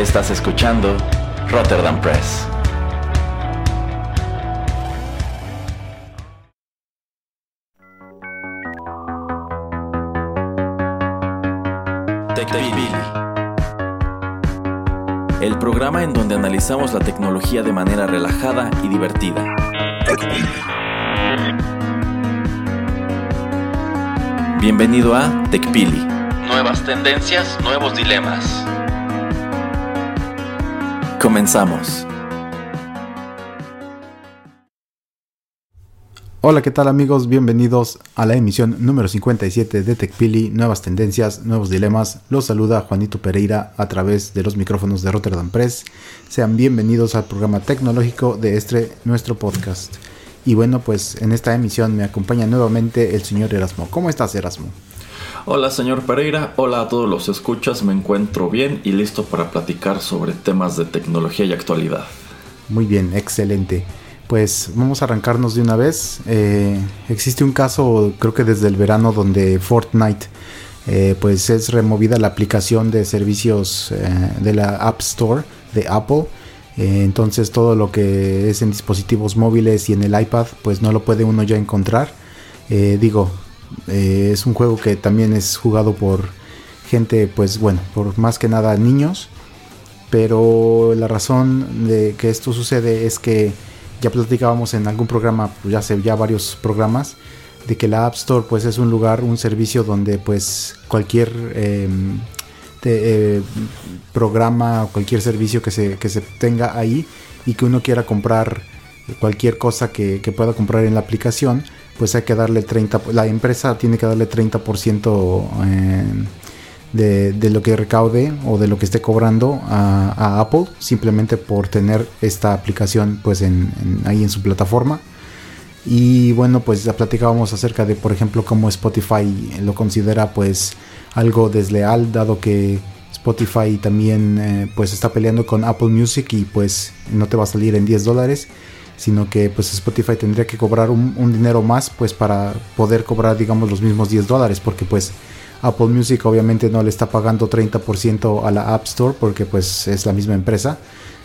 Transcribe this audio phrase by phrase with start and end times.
[0.00, 0.96] Estás escuchando
[1.50, 2.48] Rotterdam Press.
[12.34, 12.88] TechPili.
[15.42, 19.54] El programa en donde analizamos la tecnología de manera relajada y divertida.
[24.62, 26.06] Bienvenido a TechPili.
[26.48, 28.64] Nuevas tendencias, nuevos dilemas.
[31.20, 32.06] Comenzamos.
[36.40, 37.28] Hola, ¿qué tal amigos?
[37.28, 42.20] Bienvenidos a la emisión número 57 de TechPili, Nuevas Tendencias, Nuevos Dilemas.
[42.30, 45.84] Los saluda Juanito Pereira a través de los micrófonos de Rotterdam Press.
[46.30, 49.96] Sean bienvenidos al programa tecnológico de este nuestro podcast.
[50.46, 53.88] Y bueno, pues en esta emisión me acompaña nuevamente el señor Erasmo.
[53.90, 54.70] ¿Cómo estás, Erasmo?
[55.46, 56.52] Hola, señor Pereira.
[56.56, 57.82] Hola a todos los escuchas.
[57.82, 62.04] Me encuentro bien y listo para platicar sobre temas de tecnología y actualidad.
[62.68, 63.84] Muy bien, excelente.
[64.26, 66.20] Pues vamos a arrancarnos de una vez.
[66.26, 70.26] Eh, existe un caso, creo que desde el verano, donde Fortnite,
[70.86, 76.26] eh, pues es removida la aplicación de servicios eh, de la App Store de Apple.
[76.76, 81.04] entonces todo lo que es en dispositivos móviles y en el iPad, pues no lo
[81.04, 82.12] puede uno ya encontrar.
[82.68, 83.30] digo,
[83.86, 86.28] es un juego que también es jugado por
[86.88, 89.28] gente, pues bueno, por más que nada niños.
[90.10, 93.52] Pero la razón de que esto sucede es que
[94.00, 97.16] ya platicábamos en algún programa, pues ya hace ya varios programas,
[97.66, 102.18] de que la App Store pues es un lugar, un servicio donde pues cualquier em,
[102.82, 103.42] eh,
[104.12, 107.06] programa o cualquier servicio que se, que se tenga ahí
[107.46, 108.62] y que uno quiera comprar
[109.20, 111.64] cualquier cosa que, que pueda comprar en la aplicación,
[112.00, 116.04] pues hay que darle 30, la empresa tiene que darle 30% eh,
[116.94, 121.68] de, de, lo que recaude o de lo que esté cobrando a, Apple simplemente por
[121.68, 124.98] tener esta aplicación pues ahí en su plataforma.
[125.84, 130.72] Y bueno pues ya platicábamos acerca de por ejemplo cómo Spotify lo considera pues
[131.12, 132.78] algo desleal dado que
[133.12, 137.46] Spotify también eh, pues está peleando con Apple Music y pues no te va a
[137.46, 138.48] salir en 10 dólares
[139.00, 143.70] sino que pues Spotify tendría que cobrar un, dinero más pues para poder cobrar digamos
[143.70, 145.12] los mismos 10 dólares porque pues
[145.62, 150.04] Apple Music obviamente no le está pagando 30% a la App Store porque pues es
[150.04, 150.78] la misma empresa.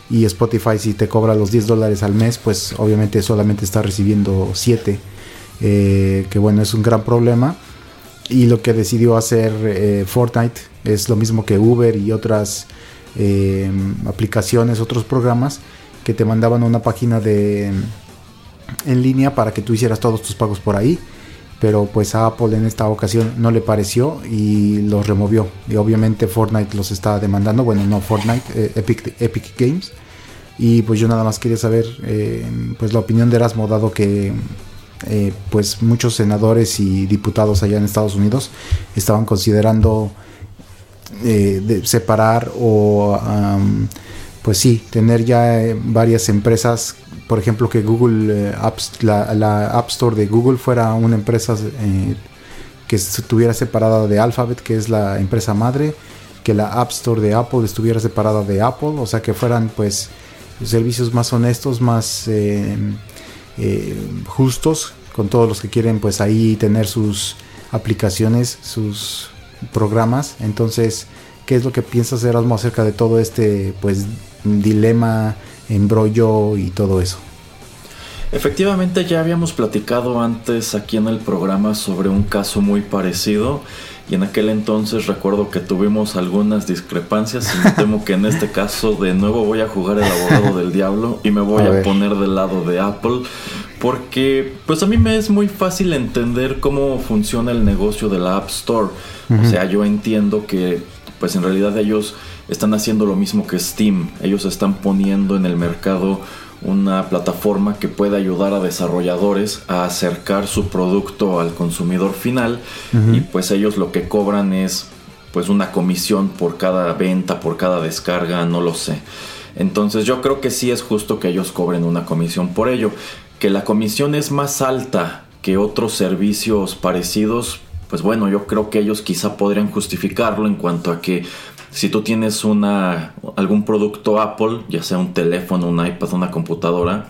[0.10, 4.52] Y Spotify si te cobra los 10 dólares al mes, pues obviamente solamente está recibiendo
[4.54, 5.00] 7.
[5.62, 7.56] Eh, que bueno, es un gran problema.
[8.30, 12.68] Y lo que decidió hacer eh, Fortnite es lo mismo que Uber y otras
[13.18, 13.72] eh,
[14.06, 15.60] aplicaciones, otros programas
[16.06, 17.74] que te mandaban una página de
[18.86, 20.98] en línea para que tú hicieras todos tus pagos por ahí
[21.60, 25.48] pero pues a Apple en esta ocasión no le pareció y los removió.
[25.68, 29.92] Y obviamente Fortnite los está demandando, bueno, no Fortnite, eh, Epic, Epic Games.
[30.58, 32.46] Y pues yo nada más quería saber eh,
[32.78, 34.34] pues la opinión de Erasmo, dado que
[35.08, 38.52] eh, pues muchos senadores y diputados allá en Estados Unidos
[38.96, 40.12] estaban considerando
[41.84, 43.18] separar o
[44.46, 46.96] pues sí, tener ya varias empresas
[47.28, 48.56] por ejemplo, que Google, eh,
[49.02, 52.16] la, App Store de Google fuera una empresa eh,
[52.88, 55.96] que estuviera separada de Alphabet, que es la empresa madre,
[56.44, 60.10] que la App Store de Apple estuviera separada de Apple, o sea, que fueran pues
[60.64, 62.78] servicios más honestos, más eh,
[64.28, 67.38] justos, con todos los que quieren pues ahí tener sus
[67.72, 69.30] aplicaciones, sus
[69.74, 70.36] programas.
[70.42, 71.08] Entonces,
[71.48, 74.06] ¿qué es lo que piensas Erasmo acerca de todo este pues
[74.46, 75.36] dilema?
[75.70, 77.18] embrollo y todo eso.
[78.32, 83.62] Efectivamente ya habíamos platicado antes aquí en el programa sobre un caso muy parecido
[84.10, 88.52] y en aquel entonces recuerdo que tuvimos algunas discrepancias y me temo que en este
[88.52, 92.16] caso de nuevo voy a jugar el abogado del diablo y me voy a, poner
[92.16, 93.22] del lado de Apple
[93.80, 98.38] porque pues a mí me es muy fácil entender cómo funciona el negocio de la
[98.38, 98.88] App Store.
[99.30, 100.82] O sea, yo entiendo que
[101.20, 102.16] pues en realidad ellos
[102.48, 104.10] están haciendo lo mismo que Steam.
[104.22, 106.22] Ellos están poniendo en el mercado
[106.62, 112.60] una plataforma que puede ayudar a desarrolladores a acercar su producto al consumidor final
[113.14, 114.88] y pues ellos lo que cobran es
[115.32, 119.02] pues una comisión por cada venta, por cada descarga, no lo sé.
[119.56, 122.92] Entonces yo creo que sí es justo que ellos cobren una comisión por ello.
[123.40, 127.60] Que la comisión es más alta que otros servicios parecidos,
[127.90, 131.26] pues bueno, yo creo que ellos quizá podrían justificarlo en cuanto a que
[131.76, 137.08] si tú tienes una, algún producto Apple, ya sea un teléfono, un iPad, una computadora,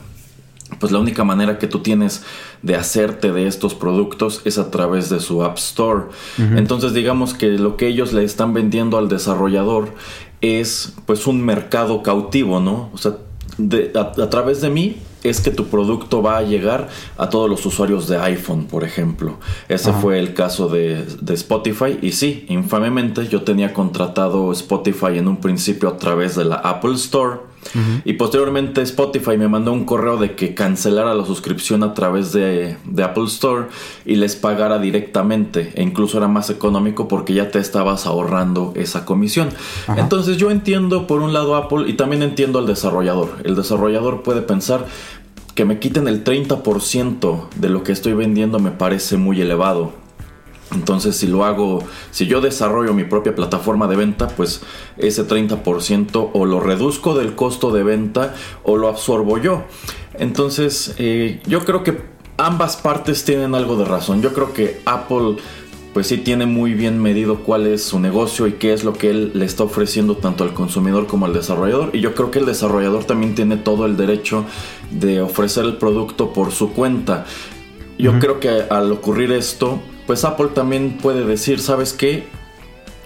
[0.80, 2.24] pues la única manera que tú tienes
[2.64, 6.06] de hacerte de estos productos es a través de su App Store.
[6.56, 9.94] Entonces digamos que lo que ellos le están vendiendo al desarrollador
[10.42, 12.90] es pues un mercado cautivo, ¿no?
[12.92, 13.18] O sea,
[13.94, 14.98] a, través de mí
[15.30, 19.40] es que tu producto va a llegar a todos los usuarios de iPhone, por ejemplo.
[19.68, 22.00] Ese fue el caso de, de, Spotify.
[22.02, 26.94] Y sí, infamemente yo tenía contratado Spotify en un principio a través de la Apple
[26.96, 27.40] Store
[28.04, 32.78] y posteriormente Spotify me mandó un correo de que cancelara la suscripción a través de,
[33.04, 33.68] Apple Store
[34.06, 35.72] y les pagara directamente.
[35.76, 39.50] E incluso era más económico porque ya te estabas ahorrando esa comisión.
[39.98, 43.38] Entonces yo entiendo por un lado Apple y también entiendo al desarrollador.
[43.44, 44.86] El desarrollador puede pensar
[45.54, 50.05] que me quiten el 30% de lo que estoy vendiendo me parece muy elevado
[50.74, 54.62] entonces, si lo hago, si yo desarrollo mi propia plataforma de venta, pues
[54.98, 58.34] ese 30% o lo reduzco del costo de venta
[58.64, 59.64] o lo absorbo yo.
[60.18, 62.02] Entonces, eh, yo creo que
[62.38, 64.22] ambas partes tienen algo de razón.
[64.22, 65.38] Yo creo que Apple
[65.94, 69.10] pues sí tiene muy bien medido cuál es su negocio y qué es lo que
[69.10, 71.92] él le está ofreciendo tanto al consumidor como al desarrollador.
[71.96, 74.44] Y yo creo que el desarrollador también tiene todo el derecho
[74.92, 77.26] de ofrecer el producto por su cuenta.
[77.98, 82.28] Yo creo que al ocurrir esto, pues Apple también puede decir, ¿sabes qué?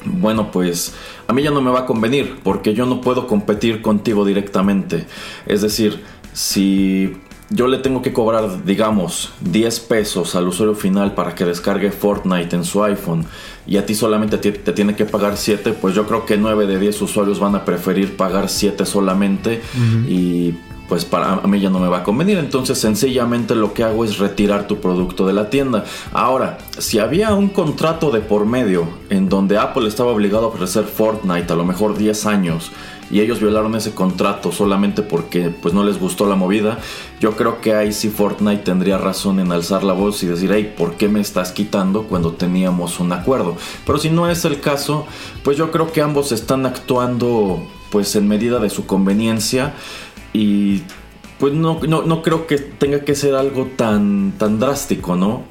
[0.05, 0.93] Bueno, pues
[1.27, 5.05] a mí ya no me va a convenir porque yo no puedo competir contigo directamente.
[5.45, 6.03] Es decir,
[6.33, 7.17] si
[7.49, 12.55] yo le tengo que cobrar, digamos, 10 pesos al usuario final para que descargue Fortnite
[12.55, 13.25] en su iPhone
[13.65, 16.79] y a ti solamente te, tiene que pagar 7, pues yo creo que 9 de
[16.79, 19.61] 10 usuarios van a preferir pagar 7 solamente
[20.07, 20.53] y
[20.89, 22.39] pues para a mí ya no me va a convenir.
[22.39, 25.85] Entonces sencillamente lo que hago es retirar tu producto de la tienda.
[26.11, 30.83] Ahora, si había un contrato de por medio en donde Apple estaba obligado a ofrecer
[30.85, 32.71] Fortnite a lo mejor 10 años
[33.11, 36.79] y ellos violaron ese contrato solamente porque pues no les gustó la movida,
[37.19, 40.73] yo creo que ahí sí Fortnite tendría razón en alzar la voz y decir, hey,
[40.77, 43.57] ¿por qué me estás quitando cuando teníamos un acuerdo?
[43.85, 45.07] Pero si no es el caso,
[45.43, 49.73] pues yo creo que ambos están actuando pues en medida de su conveniencia
[50.33, 50.83] y
[51.39, 55.43] pues no, no, creo que tenga que ser algo tan, tan drástico, ¿no?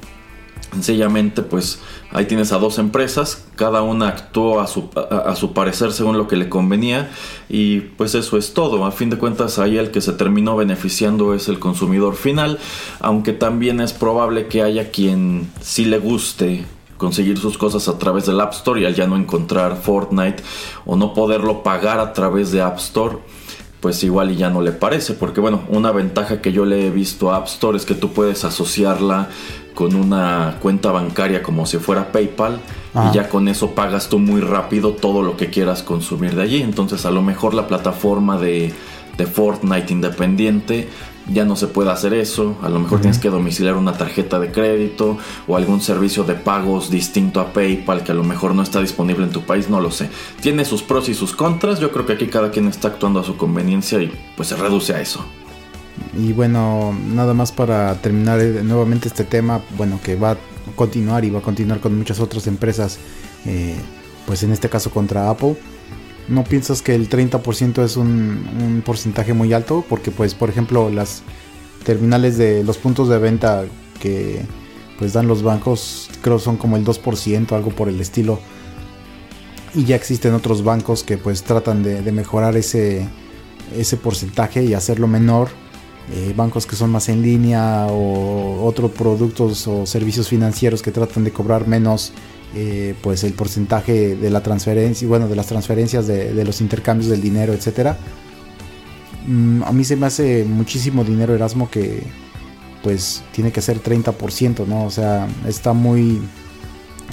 [0.71, 1.79] Sencillamente, pues
[2.11, 6.27] ahí tienes a dos empresas, cada una actuó a su, a, su, parecer según lo
[6.27, 7.09] que le convenía
[7.49, 8.85] y pues eso es todo.
[8.85, 12.59] A fin de cuentas, ahí el que se terminó beneficiando es el consumidor final,
[12.99, 16.65] aunque también es probable que haya quien sí le guste
[16.97, 20.43] conseguir sus cosas a través del App Store y al ya no encontrar Fortnite
[20.85, 23.17] o no poderlo pagar a través de App Store
[23.79, 26.89] pues igual y ya no le parece, porque bueno, una ventaja que yo le he
[26.89, 29.29] visto a App Store es que tú puedes asociarla
[29.73, 32.59] con una cuenta bancaria como si fuera PayPal
[33.09, 36.61] y ya con eso pagas tú muy rápido todo lo que quieras consumir de allí.
[36.61, 38.73] Entonces a lo mejor la plataforma de,
[39.17, 40.89] de Fortnite independiente
[41.31, 42.57] ya no se puede hacer eso.
[42.61, 45.17] A lo mejor tienes que domiciliar una tarjeta de crédito
[45.47, 49.25] o algún servicio de pagos distinto a PayPal que a lo mejor no está disponible
[49.25, 50.09] en tu país, no lo sé.
[50.41, 51.79] Tiene sus pros y sus contras.
[51.79, 54.93] Yo creo que aquí cada quien está actuando a su conveniencia y pues se reduce
[54.93, 55.23] a eso.
[56.17, 60.37] Y bueno, nada más para terminar eh, nuevamente este tema, bueno, que va a
[60.75, 62.99] continuar y va a continuar con muchas otras empresas,
[63.45, 63.75] eh,
[64.25, 65.55] pues en este caso contra Apple.
[66.29, 69.83] ¿No piensas que el 30% es un, porcentaje muy alto?
[69.89, 71.23] Porque pues por ejemplo las
[71.83, 73.65] terminales de los puntos de venta
[73.99, 74.41] que
[74.99, 78.39] pues dan los bancos creo son como el 2%, algo por el estilo.
[79.73, 83.07] Y ya existen otros bancos que pues tratan de, mejorar ese,
[83.75, 85.49] ese porcentaje y hacerlo menor.
[86.11, 91.23] Eh, bancos que son más en línea o otros productos o servicios financieros que tratan
[91.23, 92.13] de cobrar menos
[92.55, 97.21] eh, pues el porcentaje de la transferencia, bueno, de las transferencias de, los intercambios del
[97.21, 97.97] dinero, etcétera.
[99.27, 102.01] Mm, a mí se me hace muchísimo dinero Erasmo que
[102.81, 104.85] pues tiene que ser 30%, ¿no?
[104.85, 106.21] O sea, está muy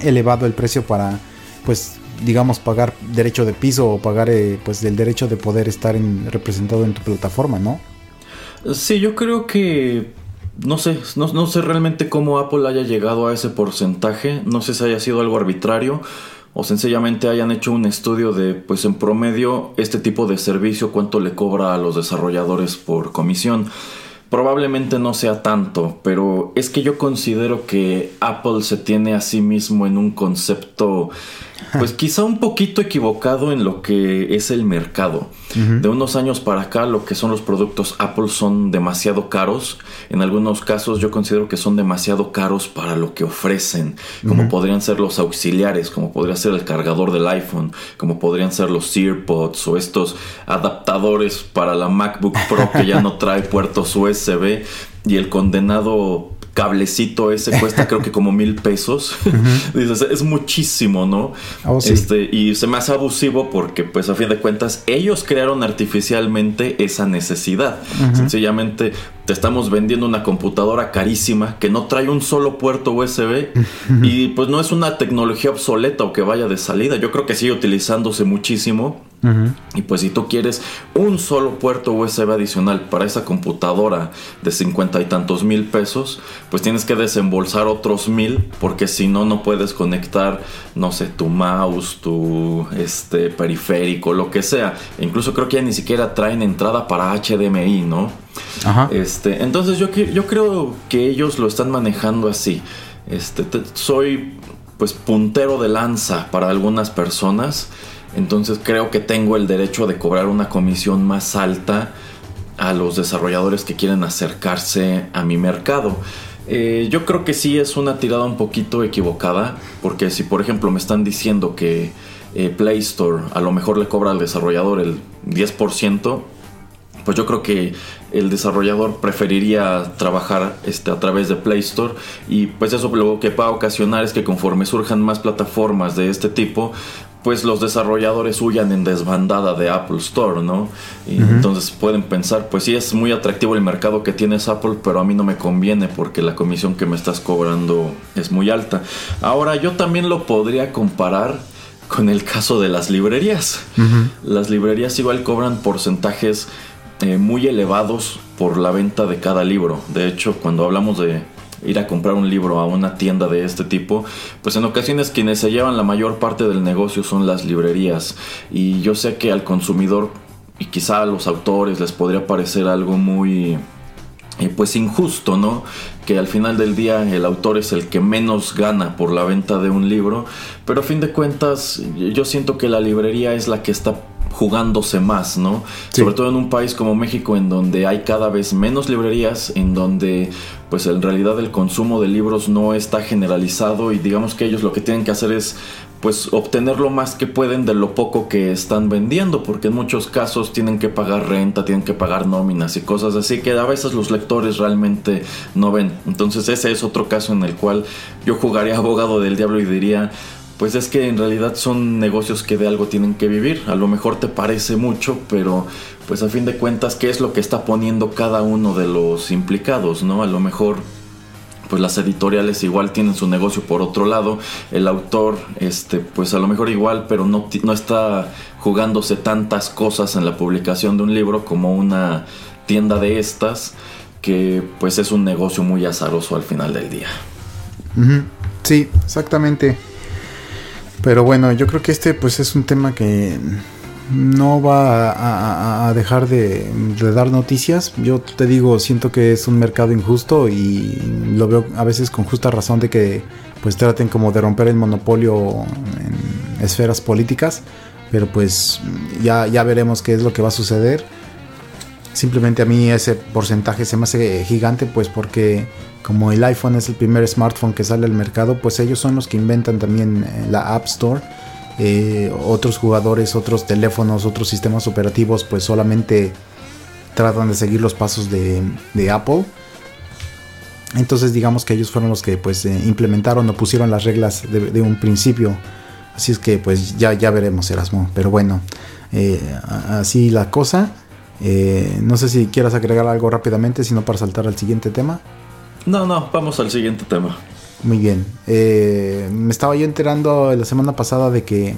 [0.02, 1.19] elevado el precio para
[1.64, 5.97] pues digamos pagar derecho de piso o pagar eh, pues el derecho de poder estar
[6.31, 7.78] representado en tu plataforma, ¿no?
[8.73, 10.12] Sí, yo creo que
[10.65, 14.85] no sé, no, sé realmente cómo Apple haya llegado a ese porcentaje, no sé si
[14.85, 16.01] haya sido algo arbitrario
[16.55, 21.21] o sencillamente hayan hecho un estudio de, pues en promedio, este tipo de servicio, cuánto
[21.21, 23.67] le cobra a los desarrolladores por comisión.
[24.30, 29.40] Probablemente no sea tanto, pero es que yo considero que Apple se tiene a sí
[29.40, 31.11] mismo en un concepto
[31.78, 35.28] pues quizá un poquito equivocado en lo que es el mercado.
[35.54, 39.78] De unos años para acá lo que son los productos Apple son demasiado caros.
[40.11, 43.97] En algunos casos yo considero que son demasiado caros para lo que ofrecen.
[44.26, 48.71] Como podrían ser los auxiliares, como podría ser el cargador del iPhone, como podrían ser
[48.71, 54.15] los EarPods o estos adaptadores para la MacBook Pro que ya no trae puertos USB
[54.16, 54.64] USB
[55.04, 59.14] y el condenado cablecito ese cuesta creo que como mil pesos.
[59.75, 61.35] Dices, es muchísimo, ¿no?
[61.66, 65.62] Oh, este, y se me hace abusivo porque, pues, a fin de cuentas, ellos crearon
[65.62, 67.78] artificialmente esa necesidad.
[68.14, 68.92] Sencillamente
[69.26, 73.49] te estamos vendiendo una computadora carísima que no trae un solo puerto USB
[74.02, 76.96] y pues no es una tecnología obsoleta o que vaya de salida.
[76.96, 79.04] Yo creo que sigue utilizándose muchísimo.
[79.75, 80.62] Y pues si tú quieres
[80.94, 86.62] un solo puerto USB adicional para esa computadora de cincuenta y tantos mil pesos, pues
[86.62, 90.42] tienes que desembolsar otros mil porque si no no puedes conectar,
[90.76, 94.75] no sé, tu mouse, tu este periférico, lo que sea.
[94.96, 98.12] E incluso creo que ya ni siquiera traen entrada para HDMI, ¿no?
[98.92, 102.62] Este, entonces yo, yo creo que ellos lo están manejando así.
[103.08, 103.44] Este,
[103.75, 104.35] soy
[104.78, 107.70] pues puntero de lanza para algunas personas.
[108.16, 111.92] Entonces creo que tengo el derecho de cobrar una comisión más alta
[112.56, 115.96] a los desarrolladores que quieren acercarse a mi mercado.
[116.49, 120.70] Eh, yo creo que sí es una tirada un poquito equivocada, porque si por ejemplo
[120.70, 121.92] me están diciendo que
[122.35, 126.23] eh, Play Store a lo mejor le cobra al desarrollador el 10%,
[127.04, 127.75] pues yo creo que
[128.12, 131.94] el desarrollador preferiría trabajar este, a través de Play Store
[132.28, 136.11] y pues eso lo que va a ocasionar es que conforme surjan más plataformas de
[136.11, 136.73] este tipo,
[137.26, 140.68] pues los desarrolladores huyan en desbandada de Apple Store, ¿no?
[141.09, 145.00] Y entonces pueden pensar, pues sí es muy atractivo el mercado que tienes Apple, pero
[145.00, 148.85] a mí no me conviene porque la comisión que me estás cobrando es muy alta.
[149.23, 151.40] Ahora yo también lo podría comparar
[151.88, 153.59] con el caso de las librerías.
[154.23, 156.47] Las librerías igual cobran porcentajes
[157.00, 159.80] eh, muy elevados por la venta de cada libro.
[159.92, 161.25] De hecho, cuando hablamos de
[161.66, 164.04] ir a comprar un libro a una tienda de este tipo,
[164.42, 168.16] pues en ocasiones quienes se llevan la mayor parte del negocio son las librerías.
[168.50, 170.11] Y yo sé que al consumidor
[170.58, 173.58] y quizá a los autores les podría parecer algo muy
[174.38, 175.64] eh, pues injusto, ¿no?
[176.04, 179.58] Que al final del día el autor es el que menos gana por la venta
[179.58, 180.26] de un libro,
[180.64, 183.94] pero a fin de cuentas yo siento que la librería es la que está
[184.37, 185.64] jugándose más, ¿no?
[185.88, 189.73] Sobre todo en un país como México en donde hay cada vez menos librerías, en
[189.73, 190.31] donde
[190.69, 194.75] pues en realidad el consumo de libros no está generalizado y digamos que ellos lo
[194.75, 195.57] que tienen que hacer es
[196.02, 200.07] pues obtener lo más que pueden de lo poco que están vendiendo, porque en muchos
[200.07, 203.95] casos tienen que pagar renta, tienen que pagar nóminas y cosas así que a veces
[203.95, 205.23] los lectores realmente
[205.55, 205.93] no ven.
[206.07, 207.87] Entonces ese es otro caso en el cual
[208.26, 210.11] yo jugaría abogado del diablo y diría,
[210.59, 213.63] pues es que en realidad son negocios que de algo tienen que vivir.
[213.67, 215.67] A lo mejor te parece mucho, pero
[216.09, 219.31] pues a fin de cuentas, ¿qué es lo que está poniendo cada uno de los
[219.31, 220.03] implicados?
[220.03, 220.23] ¿No?
[220.23, 220.79] A lo mejor
[221.69, 224.39] pues las editoriales igual tienen su negocio por otro lado,
[224.71, 230.15] el autor este pues a lo mejor igual, pero no, no está jugándose tantas cosas
[230.15, 232.27] en la publicación de un libro como una
[232.67, 233.75] tienda de estas
[234.23, 237.09] que pues es un negocio muy azaroso al final del día.
[238.63, 239.77] Sí, exactamente.
[241.07, 243.39] Pero bueno, yo creo que este pues es un tema que
[244.11, 246.69] no va a, dejar de,
[247.15, 247.93] dar noticias.
[247.97, 251.01] Yo te digo, siento que es un mercado injusto y
[251.37, 253.23] lo veo a veces con justa razón de que
[253.63, 255.65] pues traten como de romper el monopolio
[256.01, 257.63] en esferas políticas.
[258.11, 258.81] Pero pues
[259.23, 261.05] ya, ya veremos qué es lo que va a suceder.
[262.15, 265.69] Simplemente a mí ese porcentaje se me hace gigante pues porque
[266.07, 269.27] como el iPhone es el primer smartphone que sale al mercado, pues ellos son los
[269.27, 271.21] que inventan también eh, la App Store.
[271.81, 276.33] Eh, otros jugadores, otros teléfonos, otros sistemas operativos, pues solamente
[277.17, 278.63] tratan de seguir los pasos de,
[279.11, 279.45] Apple.
[280.95, 284.81] Entonces digamos que ellos fueron los que pues eh, implementaron o pusieron las reglas de,
[284.81, 285.59] un principio.
[286.15, 288.09] Así es que pues ya, ya veremos Erasmo.
[288.15, 288.61] Pero bueno,
[289.89, 290.89] así la cosa.
[292.01, 295.21] no sé si quieras agregar algo rápidamente, sino para saltar al siguiente tema.
[295.87, 297.37] No, no, vamos al siguiente tema.
[297.85, 298.26] Muy bien.
[298.49, 301.76] Eh, me estaba yo enterando la semana pasada de que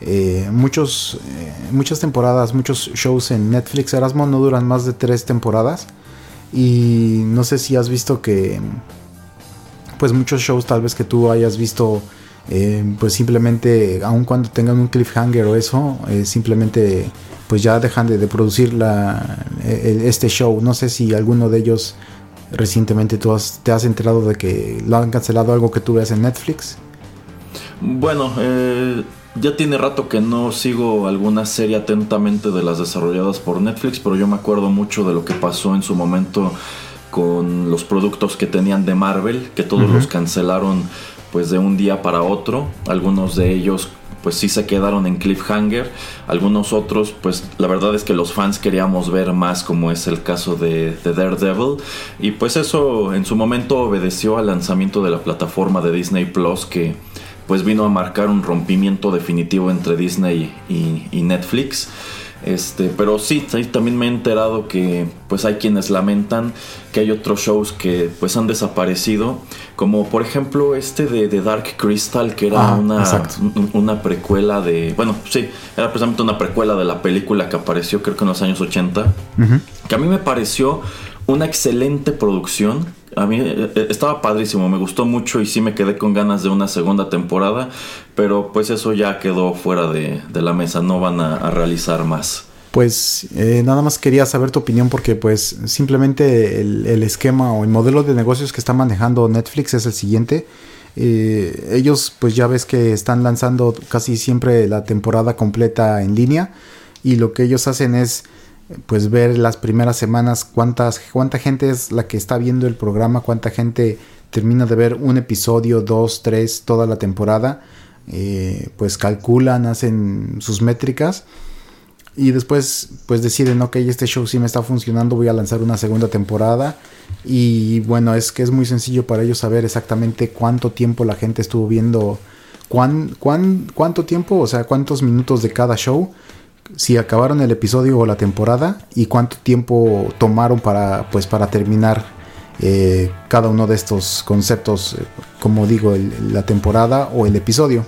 [0.00, 5.24] eh, muchos, eh, muchas temporadas, muchos shows en Netflix Erasmo no duran más de tres
[5.24, 5.88] temporadas.
[6.52, 8.60] Y no sé si has visto que,
[9.98, 12.00] pues muchos shows tal vez que tú hayas visto,
[12.98, 17.10] pues simplemente, aun cuando tengan un cliffhanger o eso, simplemente
[17.48, 20.58] pues ya dejan de, producir la, este show.
[20.62, 21.96] No sé si alguno de ellos
[22.52, 26.22] recientemente tú te has enterado de que lo han cancelado algo que tú veas en
[26.22, 26.78] Netflix?
[27.80, 29.04] Bueno, eh,
[29.36, 34.16] ya tiene rato que no sigo alguna serie atentamente de las desarrolladas por Netflix, pero
[34.16, 36.52] yo me acuerdo mucho de lo que pasó en su momento
[37.10, 40.82] con los productos que tenían de Marvel, que todos los cancelaron
[41.32, 43.90] pues de un día para otro, algunos de ellos
[44.22, 45.90] pues sí se quedaron en cliffhanger.
[46.26, 50.22] Algunos otros, pues la verdad es que los fans queríamos ver más, como es el
[50.22, 51.76] caso de, de Daredevil.
[52.18, 56.66] Y pues eso en su momento obedeció al lanzamiento de la plataforma de Disney Plus
[56.66, 56.96] que
[57.48, 61.88] pues vino a marcar un rompimiento definitivo entre Disney y, Netflix.
[62.44, 66.52] Este, pero sí, también me he enterado que pues hay quienes lamentan
[66.92, 69.40] que hay otros shows que pues han desaparecido,
[69.74, 73.04] como por ejemplo este de, Dark Crystal, que era una,
[73.72, 78.16] una precuela de, bueno, sí, era precisamente una precuela de la película que apareció creo
[78.16, 79.12] que en los años 80,
[79.88, 80.80] que a mí me pareció
[81.26, 82.86] una excelente producción,
[83.18, 86.42] a mí eh, eh, estaba padrísimo, me gustó mucho y sí me quedé con ganas
[86.42, 87.68] de una segunda temporada,
[88.14, 92.44] pero pues eso ya quedó fuera de, la mesa, no van a, realizar más.
[92.70, 97.70] Pues eh, nada más quería saber tu opinión porque pues simplemente el, esquema o el
[97.70, 100.46] modelo de negocios que está manejando Netflix es el siguiente.
[100.94, 106.52] ellos pues ya ves que están lanzando casi siempre la temporada completa en línea
[107.02, 108.24] y lo que ellos hacen es
[108.86, 113.20] pues ver las primeras semanas cuántas, cuánta gente es la que está viendo el programa,
[113.20, 113.98] cuánta gente
[114.30, 117.62] termina de ver un episodio, dos, tres, toda la temporada,
[118.08, 121.24] eh, pues calculan, hacen sus métricas
[122.14, 125.78] y después pues deciden, ok, este show sí me está funcionando, voy a lanzar una
[125.78, 126.76] segunda temporada
[127.24, 131.40] y bueno, es que es muy sencillo para ellos saber exactamente cuánto tiempo la gente
[131.40, 132.18] estuvo viendo,
[132.68, 136.12] cuán, cuán, cuánto tiempo, o sea, cuántos minutos de cada show
[136.76, 142.04] si acabaron el episodio o la temporada y cuánto tiempo tomaron para, pues, para terminar
[142.60, 145.04] eh, cada uno de estos conceptos, eh,
[145.40, 145.94] como digo,
[146.30, 147.84] la temporada o el episodio.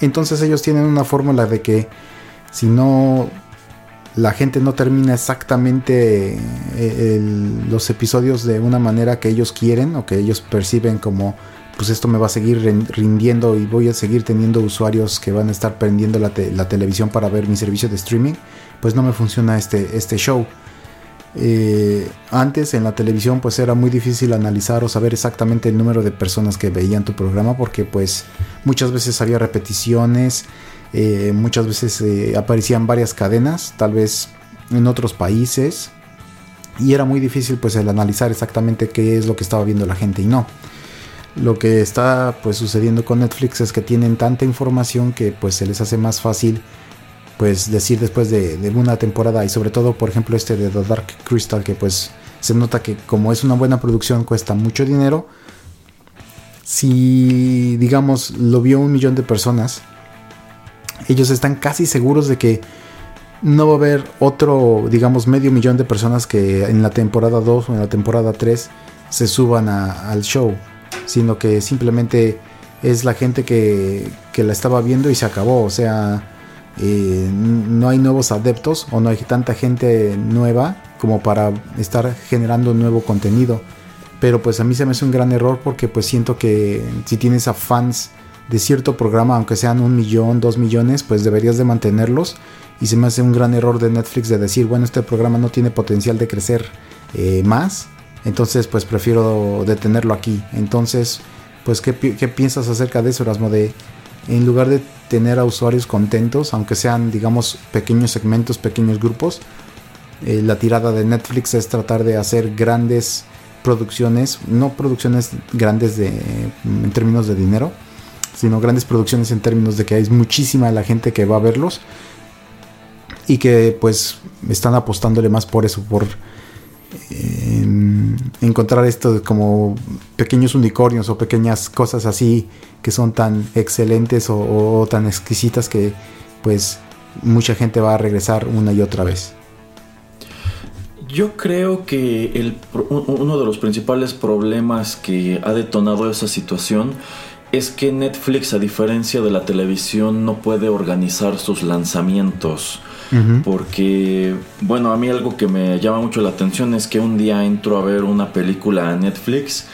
[0.00, 1.88] Entonces ellos tienen una fórmula de que
[2.50, 3.28] si no
[4.16, 6.38] la gente no termina exactamente
[6.76, 7.20] eh,
[7.68, 11.36] los episodios de una manera que ellos quieren o que ellos perciben como
[11.80, 12.60] pues esto me va a seguir
[12.90, 16.28] rindiendo y voy a seguir teniendo usuarios que van a estar prendiendo la,
[16.68, 18.34] televisión para ver mi servicio de streaming,
[18.82, 20.46] pues no me funciona este, este show.
[21.36, 26.02] Eh, antes en la televisión pues era muy difícil analizar o saber exactamente el número
[26.02, 28.26] de personas que veían tu programa porque pues
[28.66, 30.44] muchas veces había repeticiones,
[30.92, 34.28] eh, muchas veces eh, aparecían varias cadenas, tal vez
[34.70, 35.92] en otros países
[36.78, 39.94] y era muy difícil pues el analizar exactamente qué es lo que estaba viendo la
[39.94, 40.46] gente y no.
[41.36, 45.66] Lo que está pues sucediendo con Netflix es que tienen tanta información que pues se
[45.66, 46.60] les hace más fácil
[47.38, 49.44] pues decir después de, una temporada.
[49.44, 52.96] Y sobre todo por ejemplo este de The Dark Crystal que pues se nota que
[53.06, 55.28] como es una buena producción cuesta mucho dinero.
[56.64, 59.82] Si digamos lo vio un millón de personas
[61.08, 62.60] ellos están casi seguros de que
[63.42, 67.68] no va a haber otro digamos medio millón de personas que en la temporada 2
[67.68, 68.68] o en la temporada 3
[69.08, 70.54] se suban al show
[71.10, 72.38] sino que simplemente
[72.82, 75.64] es la gente que, la estaba viendo y se acabó.
[75.64, 76.22] O sea,
[76.78, 82.72] eh, no hay nuevos adeptos o no hay tanta gente nueva como para estar generando
[82.72, 83.60] nuevo contenido.
[84.18, 87.16] Pero pues a mí se me hace un gran error porque pues siento que si
[87.16, 88.10] tienes a fans
[88.48, 92.36] de cierto programa, aunque sean un millón, dos millones, pues deberías de mantenerlos.
[92.80, 95.50] Y se me hace un gran error de Netflix de decir, bueno, este programa no
[95.50, 96.64] tiene potencial de crecer
[97.14, 97.88] eh, más
[98.24, 100.42] entonces, pues prefiero detenerlo aquí.
[100.52, 101.20] Entonces,
[101.64, 103.50] pues, ¿qué, piensas acerca de eso, Erasmo?
[103.50, 103.72] De,
[104.28, 109.40] en lugar de tener a usuarios contentos, aunque sean, digamos, pequeños segmentos, pequeños grupos,
[110.24, 113.24] eh, la tirada de Netflix es tratar de hacer grandes
[113.62, 116.08] producciones, no producciones grandes de,
[116.64, 117.72] en términos de dinero,
[118.36, 121.80] sino grandes producciones en términos de que hay muchísima la gente que va a verlos
[123.26, 126.06] y que pues están apostándole más por eso, por
[128.40, 129.76] encontrar esto como
[130.16, 132.48] pequeños unicornios o pequeñas cosas así
[132.82, 135.92] que son tan excelentes o, tan exquisitas que
[136.42, 136.78] pues
[137.22, 139.34] mucha gente va a regresar una y otra vez.
[141.08, 142.56] Yo creo que el,
[142.88, 146.92] uno de los principales problemas que ha detonado esa situación
[147.52, 152.80] es que Netflix, a diferencia de la televisión, no puede organizar sus lanzamientos.
[153.44, 157.44] Porque, bueno, a mí algo que me llama mucho la atención es que un día
[157.44, 159.66] entro a ver una película a Netflix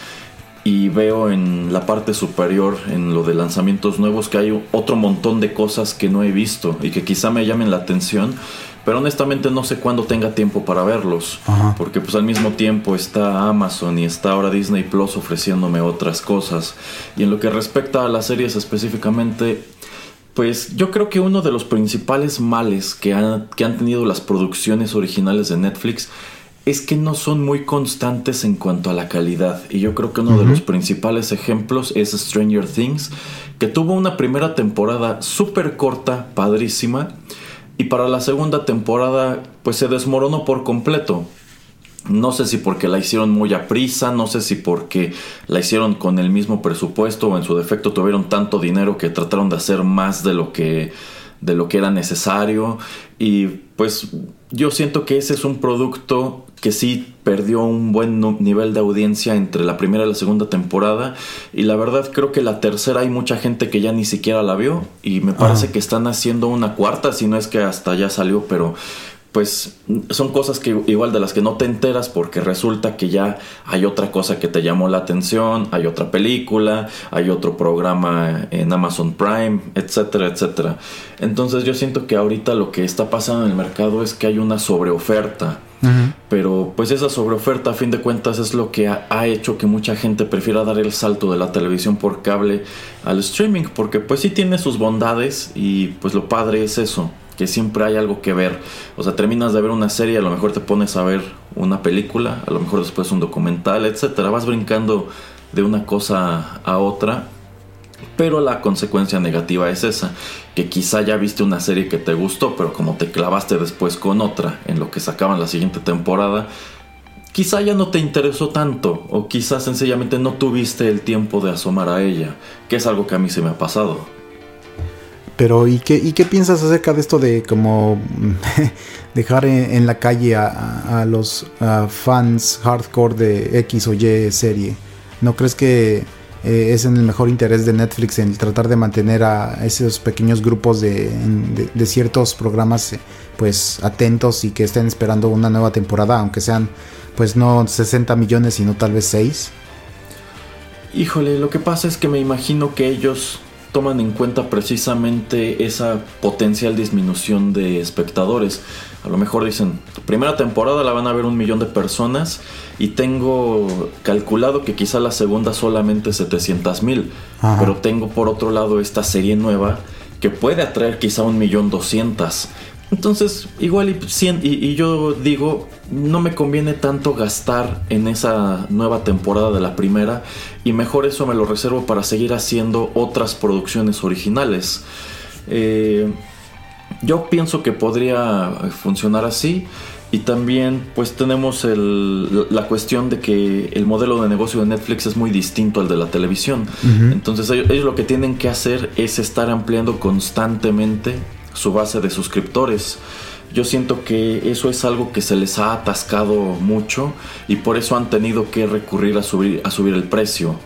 [0.64, 5.38] y veo en la parte superior, en lo de lanzamientos nuevos, que hay otro montón
[5.38, 8.34] de cosas que no he visto y que quizá me llamen la atención,
[8.84, 11.38] pero honestamente no sé cuándo tenga tiempo para verlos,
[11.76, 16.74] porque pues al mismo tiempo está Amazon y está ahora Disney Plus ofreciéndome otras cosas.
[17.16, 19.62] Y en lo que respecta a las series específicamente,
[20.36, 24.20] pues yo creo que uno de los principales males que han, que han tenido las
[24.20, 26.10] producciones originales de Netflix
[26.66, 29.62] es que no son muy constantes en cuanto a la calidad.
[29.70, 33.12] Y yo creo que uno de los principales ejemplos es Stranger Things,
[33.58, 37.16] que tuvo una primera temporada súper corta, padrísima,
[37.78, 41.24] y para la segunda temporada pues se desmoronó por completo.
[42.08, 45.12] No sé si porque la hicieron muy a prisa, no sé si porque
[45.46, 49.48] la hicieron con el mismo presupuesto o en su defecto tuvieron tanto dinero que trataron
[49.48, 50.92] de hacer más de lo que
[51.40, 52.78] de lo que era necesario.
[53.18, 54.08] Y pues
[54.50, 59.34] yo siento que ese es un producto que sí perdió un buen nivel de audiencia
[59.34, 61.14] entre la primera y la segunda temporada.
[61.52, 64.56] Y la verdad creo que la tercera hay mucha gente que ya ni siquiera la
[64.56, 68.10] vio y me parece que están haciendo una cuarta si no es que hasta ya
[68.10, 68.74] salió pero
[69.36, 69.76] pues
[70.08, 73.84] son cosas que igual de las que no te enteras porque resulta que ya hay
[73.84, 79.12] otra cosa que te llamó la atención, hay otra película, hay otro programa en Amazon
[79.12, 80.78] Prime, etcétera, etcétera.
[81.20, 84.38] Entonces yo siento que ahorita lo que está pasando en el mercado es que hay
[84.38, 85.60] una sobreoferta.
[86.30, 89.66] Pero pues esa sobreoferta a fin de cuentas es lo que ha, ha, hecho que
[89.66, 92.64] mucha gente prefiera dar el salto de la televisión por cable
[93.04, 97.46] al streaming porque pues sí tiene sus bondades y pues lo padre es eso que
[97.46, 98.60] siempre hay algo que ver.
[98.96, 101.22] O sea, terminas de ver una serie, a lo mejor te pones a ver
[101.54, 104.30] una película, a lo mejor después un documental, etcétera.
[104.30, 105.08] Vas brincando
[105.52, 107.28] de una cosa a otra.
[108.16, 110.12] Pero la consecuencia negativa es esa,
[110.54, 114.20] que quizá ya viste una serie que te gustó, pero como te clavaste después con
[114.20, 116.48] otra en lo que sacaban la siguiente temporada,
[117.32, 121.88] quizá ya no te interesó tanto, o quizá sencillamente no tuviste el tiempo de asomar
[121.88, 122.36] a ella,
[122.68, 124.15] que es algo que a mí se me ha pasado.
[125.36, 128.00] Pero ¿y qué, ¿y qué piensas acerca de esto de como
[129.14, 131.46] dejar en, la calle a, los
[131.88, 134.76] fans hardcore de X o Y serie?
[135.20, 136.04] ¿No crees que
[136.44, 140.42] eh, es en el mejor interés de Netflix en tratar de mantener a esos pequeños
[140.42, 141.10] grupos de,
[141.74, 143.00] de, ciertos programas eh,
[143.36, 146.68] pues atentos y que estén esperando una nueva temporada, aunque sean
[147.16, 149.50] pues no 60 millones sino tal vez 6?
[150.94, 153.40] Híjole, lo que pasa es que me imagino que ellos
[153.76, 158.62] toman en cuenta precisamente esa potencial disminución de espectadores.
[159.04, 162.40] A lo mejor dicen, primera temporada la van a ver un millón de personas
[162.78, 167.12] y tengo calculado que quizá la segunda solamente 700 mil,
[167.58, 169.80] pero tengo por otro lado esta serie nueva
[170.20, 172.48] que puede atraer quizá un millón doscientas.
[172.90, 179.50] Entonces, igual y, y, yo digo, no me conviene tanto gastar en esa nueva temporada
[179.50, 180.22] de la primera
[180.62, 184.84] y mejor eso me lo reservo para seguir haciendo otras producciones originales.
[185.48, 186.12] Eh,
[187.02, 189.66] yo pienso que podría funcionar así
[190.12, 195.16] y también pues tenemos la cuestión de que el modelo de negocio de Netflix es
[195.16, 196.66] muy distinto al de la televisión.
[197.12, 201.16] Entonces ellos lo que tienen que hacer es estar ampliando constantemente
[201.56, 202.98] su base de suscriptores.
[203.52, 207.12] Yo siento que eso es algo que se les ha atascado mucho
[207.48, 210.56] y por eso han tenido que recurrir a subir, a subir el precio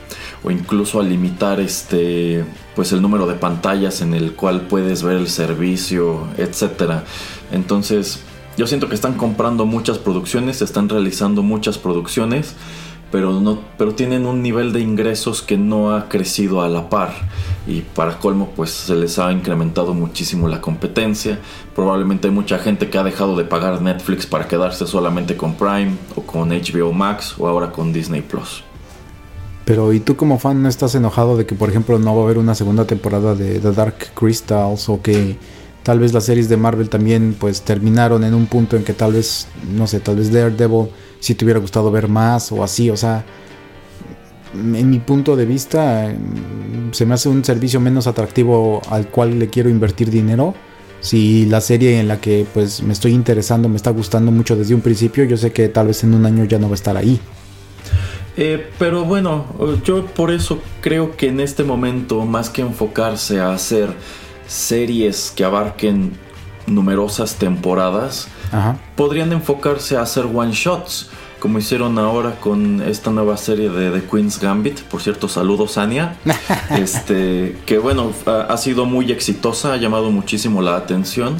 [0.43, 5.19] o incluso a limitar este pues el número de pantallas en el cual puedes ver
[5.19, 7.05] el servicio, etcétera.
[7.53, 8.21] Entonces,
[8.57, 12.55] yo siento que están comprando muchas producciones, están realizando muchas producciones
[13.11, 17.13] pero, no, pero tienen un nivel de ingresos que no ha crecido a la par
[17.67, 21.39] y para colmo pues se les ha incrementado muchísimo la competencia.
[21.75, 25.97] Probablemente hay mucha gente que ha dejado de pagar Netflix para quedarse solamente con Prime
[26.15, 28.63] o con HBO Max o ahora con Disney Plus.
[29.65, 32.25] Pero ¿y tú como fan no estás enojado de que por ejemplo no va a
[32.25, 35.37] haber una segunda temporada de The Dark Crystals o que
[35.83, 39.13] tal vez las series de Marvel también pues terminaron en un punto en que tal
[39.13, 40.89] vez no sé, tal vez Daredevil
[41.21, 43.25] si te hubiera gustado ver más o así, o sea,
[44.55, 46.13] en mi punto de vista,
[46.93, 50.55] se me hace un servicio menos atractivo al cual le quiero invertir dinero.
[51.01, 54.75] Si la serie en la que pues me estoy interesando me está gustando mucho desde
[54.75, 56.97] un principio, yo sé que tal vez en un año ya no va a estar
[56.97, 57.21] ahí.
[58.37, 59.47] Eh, pero bueno,
[59.85, 63.91] yo por eso creo que en este momento, más que enfocarse a hacer
[64.47, 66.13] series que abarquen
[66.71, 68.29] numerosas temporadas,
[68.97, 74.07] podrían enfocarse a hacer one shots, como hicieron ahora con esta nueva serie de The
[74.07, 74.81] Queen's Gambit.
[74.83, 76.17] Por cierto, saludos, Anya.
[76.79, 81.39] este, que bueno, ha, sido muy exitosa, ha llamado muchísimo la atención.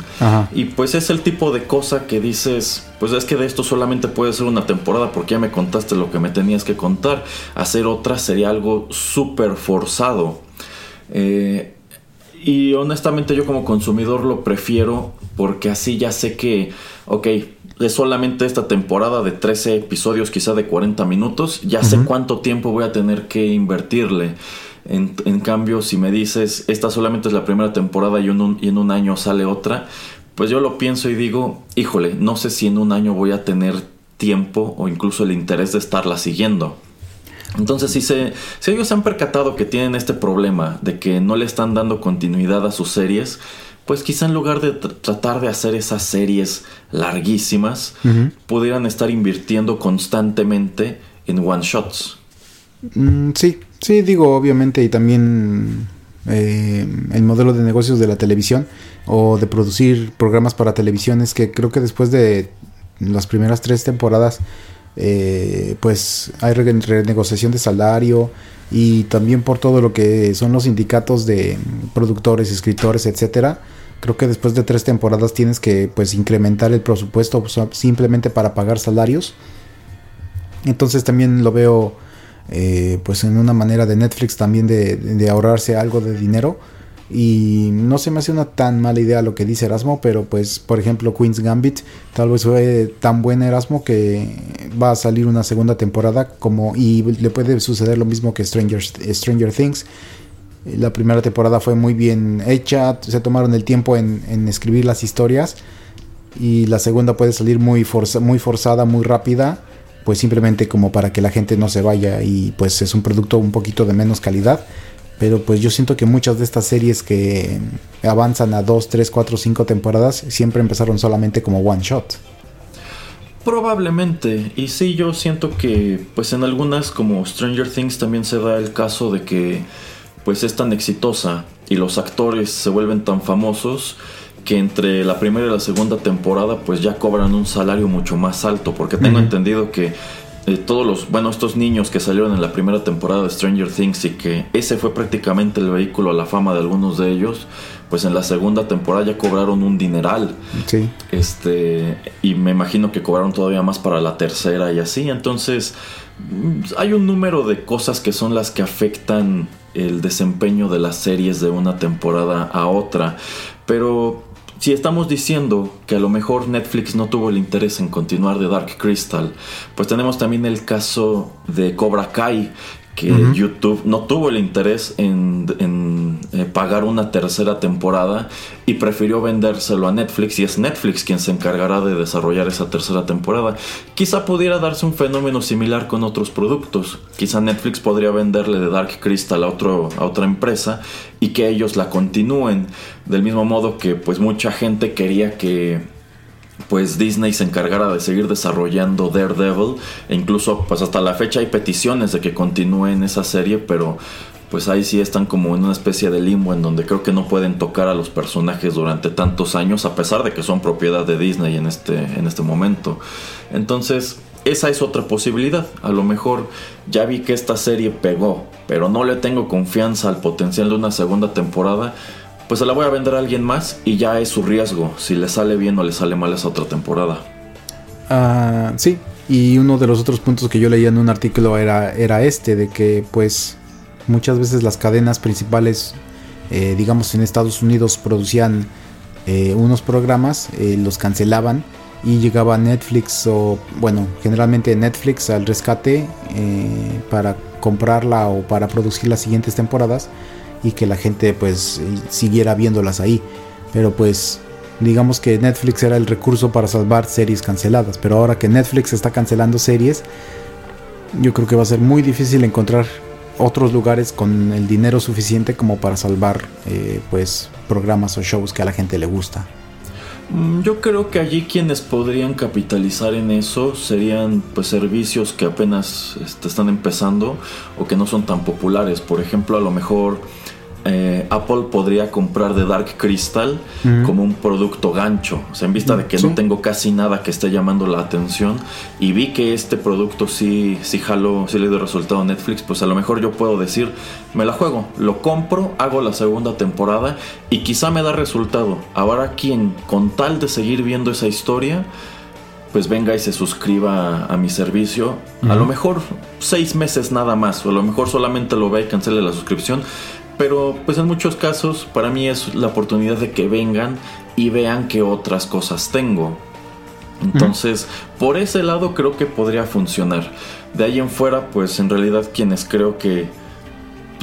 [0.53, 4.09] Y pues es el tipo de cosa que dices, pues es que de esto solamente
[4.09, 7.25] puede ser una temporada porque ya me contaste lo que me tenías que contar.
[7.55, 10.41] Hacer otra sería algo súper forzado.
[11.13, 11.75] Eh,
[12.43, 16.71] y honestamente yo como consumidor lo prefiero porque así ya sé que,
[17.07, 17.27] ok,
[17.81, 22.73] es solamente esta temporada de 13 episodios, quizá de 40 minutos, ya sé cuánto tiempo
[22.73, 24.35] voy a tener que invertirle.
[24.85, 28.91] En, cambio, si me dices, esta solamente es la primera temporada y, y en un
[28.91, 29.89] año sale otra,
[30.35, 33.43] pues yo lo pienso y digo, híjole, no sé si en un año voy a
[33.43, 33.77] tener
[34.19, 36.77] tiempo o incluso el interés de estarla siguiendo.
[37.57, 41.35] Entonces, si, se, si ellos se han percatado que tienen este problema de que no
[41.37, 43.41] le están dando continuidad a sus series,
[43.87, 47.95] pues quizá en lugar de tratar de hacer esas series larguísimas,
[48.47, 52.19] pudieran estar invirtiendo constantemente en one shots.
[52.95, 55.89] Mm, sí, sí, digo, obviamente, y también
[56.27, 58.67] eh, el modelo de negocios de la televisión
[59.07, 62.51] o de producir programas para televisión es que creo que después de
[63.01, 64.41] las primeras tres temporadas,
[64.97, 68.31] eh, pues hay renegociación de salario
[68.71, 71.59] y también por todo lo que son los sindicatos de
[71.95, 73.61] productores, escritores, etcétera.
[74.01, 78.79] Creo que después de tres temporadas tienes que pues incrementar el presupuesto simplemente para pagar
[78.79, 79.35] salarios.
[80.65, 81.95] Entonces también lo veo
[82.49, 86.59] eh, pues en una manera de Netflix también de, ahorrarse algo de dinero.
[87.13, 90.61] Y no se me hace una tan mala idea lo que dice Erasmo, pero pues
[90.61, 91.81] por ejemplo Queen's Gambit
[92.15, 94.37] tal vez fue tan buen Erasmo que
[94.81, 98.81] va a salir una segunda temporada como y le puede suceder lo mismo que Stranger,
[98.81, 99.87] Stranger Things.
[100.65, 105.57] La primera temporada fue muy bien hecha, se tomaron el tiempo en, escribir las historias
[106.39, 107.85] y la segunda puede salir muy,
[108.21, 109.65] muy forzada, muy rápida
[110.05, 113.39] pues simplemente como para que la gente no se vaya y pues es un producto
[113.39, 114.65] un poquito de menos calidad.
[115.21, 117.61] Pero pues yo siento que muchas de estas series que
[118.03, 122.17] avanzan a 2, 3, 4, 5 temporadas siempre empezaron solamente como one shot.
[123.45, 128.57] Probablemente, y sí, yo siento que pues en algunas como Stranger Things también se da
[128.57, 129.63] el caso de que
[130.25, 133.97] pues es tan exitosa y los actores se vuelven tan famosos
[134.45, 138.47] que entre la primera y la segunda temporada pues ya cobran un salario mucho más
[138.47, 139.93] alto, porque tengo entendido que
[140.51, 144.05] eh, todos los, bueno, estos niños que salieron en la primera temporada de Stranger Things
[144.05, 147.47] y que ese fue prácticamente el vehículo a la fama de algunos de ellos,
[147.89, 150.35] pues en la segunda temporada ya cobraron un dineral.
[150.67, 150.89] Sí.
[151.13, 155.75] Este, y me imagino que cobraron todavía más para la tercera y así, entonces
[156.19, 160.97] mm, hay un número de cosas que son las que afectan el desempeño de las
[160.97, 163.17] series de una temporada a otra,
[163.67, 164.25] pero
[164.61, 168.47] si estamos diciendo que a lo mejor Netflix no tuvo el interés en continuar de
[168.47, 169.33] Dark Crystal,
[169.75, 172.53] pues tenemos también el caso de Cobra Kai,
[172.95, 178.29] que YouTube no tuvo el interés en, eh, pagar una tercera temporada
[178.67, 183.07] y prefirió vendérselo a Netflix y es Netflix quien se encargará de desarrollar esa tercera
[183.07, 183.57] temporada.
[183.95, 186.99] Quizá pudiera darse un fenómeno similar con otros productos.
[187.17, 190.83] Quizá Netflix podría venderle de Dark Crystal a, otro, a otra empresa
[191.21, 192.67] y que ellos la continúen.
[193.11, 195.81] Del mismo modo que pues mucha gente quería que
[196.69, 199.75] pues Disney se encargara de seguir desarrollando Daredevil.
[200.09, 203.99] E incluso pues hasta la fecha hay peticiones de que continúen esa serie pero
[204.49, 207.27] pues ahí sí están como en una especie de limbo en donde creo que no
[207.27, 211.19] pueden tocar a los personajes durante tantos años a pesar de que son propiedad de
[211.19, 213.01] Disney en este, en este momento.
[213.53, 215.67] Entonces esa es otra posibilidad.
[215.83, 216.49] A lo mejor
[216.89, 220.93] ya vi que esta serie pegó pero no le tengo confianza al potencial de una
[220.93, 221.93] segunda temporada
[222.51, 224.93] pues se la voy a vender a alguien más y ya es su riesgo.
[224.99, 227.21] Si le sale bien o le sale mal esa otra temporada.
[228.09, 231.93] Ah, sí, y uno de los otros puntos que yo leía en un artículo era,
[231.95, 233.57] era este, de que pues
[234.09, 235.95] muchas veces las cadenas principales,
[236.51, 238.67] eh, digamos en Estados Unidos, producían
[239.29, 241.63] eh, unos programas, eh, los cancelaban
[242.03, 246.09] y llegaba Netflix o bueno, generalmente Netflix al rescate
[247.13, 250.09] para comprarla o para producir las siguientes temporadas
[250.63, 253.23] y que la gente pues siguiera viéndolas ahí.
[253.73, 254.41] Pero pues
[254.81, 257.99] digamos que Netflix era el recurso para salvar series canceladas.
[257.99, 260.03] Pero ahora que Netflix está cancelando series,
[261.21, 262.87] yo creo que va a ser muy difícil encontrar
[263.39, 268.63] otros lugares con el dinero suficiente como para salvar eh, pues programas o shows que
[268.63, 269.47] a la gente le gusta.
[270.31, 276.17] Mm, yo creo que allí quienes podrían capitalizar en eso serían pues servicios que apenas
[276.25, 277.37] este, están empezando
[277.79, 279.01] o que no son tan populares.
[279.01, 280.21] Por ejemplo, a lo mejor
[280.85, 283.59] eh, Apple podría comprar de Dark Crystal
[284.05, 285.41] como un producto gancho.
[285.51, 288.57] O sea, en vista de que no tengo casi nada que esté llamando la atención
[288.99, 292.83] y vi que este producto sí, sí jaló, sí le dio resultado a Netflix, pues
[292.83, 293.93] a lo mejor yo puedo decir,
[294.35, 297.17] me la juego, lo compro, hago la segunda temporada
[297.51, 298.79] y quizá me da resultado.
[298.95, 301.85] Ahora quien, con tal de seguir viendo esa historia,
[302.73, 305.17] pues venga y se suscriba a, mi servicio.
[305.49, 306.01] A lo mejor
[306.39, 309.83] seis meses nada más, o a lo mejor solamente lo ve y cancele la suscripción
[310.41, 313.99] pero pues en muchos casos para mí es la oportunidad de que vengan
[314.37, 316.35] y vean qué otras cosas tengo.
[317.23, 317.87] Entonces,
[318.19, 320.33] por ese lado creo que podría funcionar.
[320.73, 323.29] De ahí en fuera, pues en realidad quienes creo que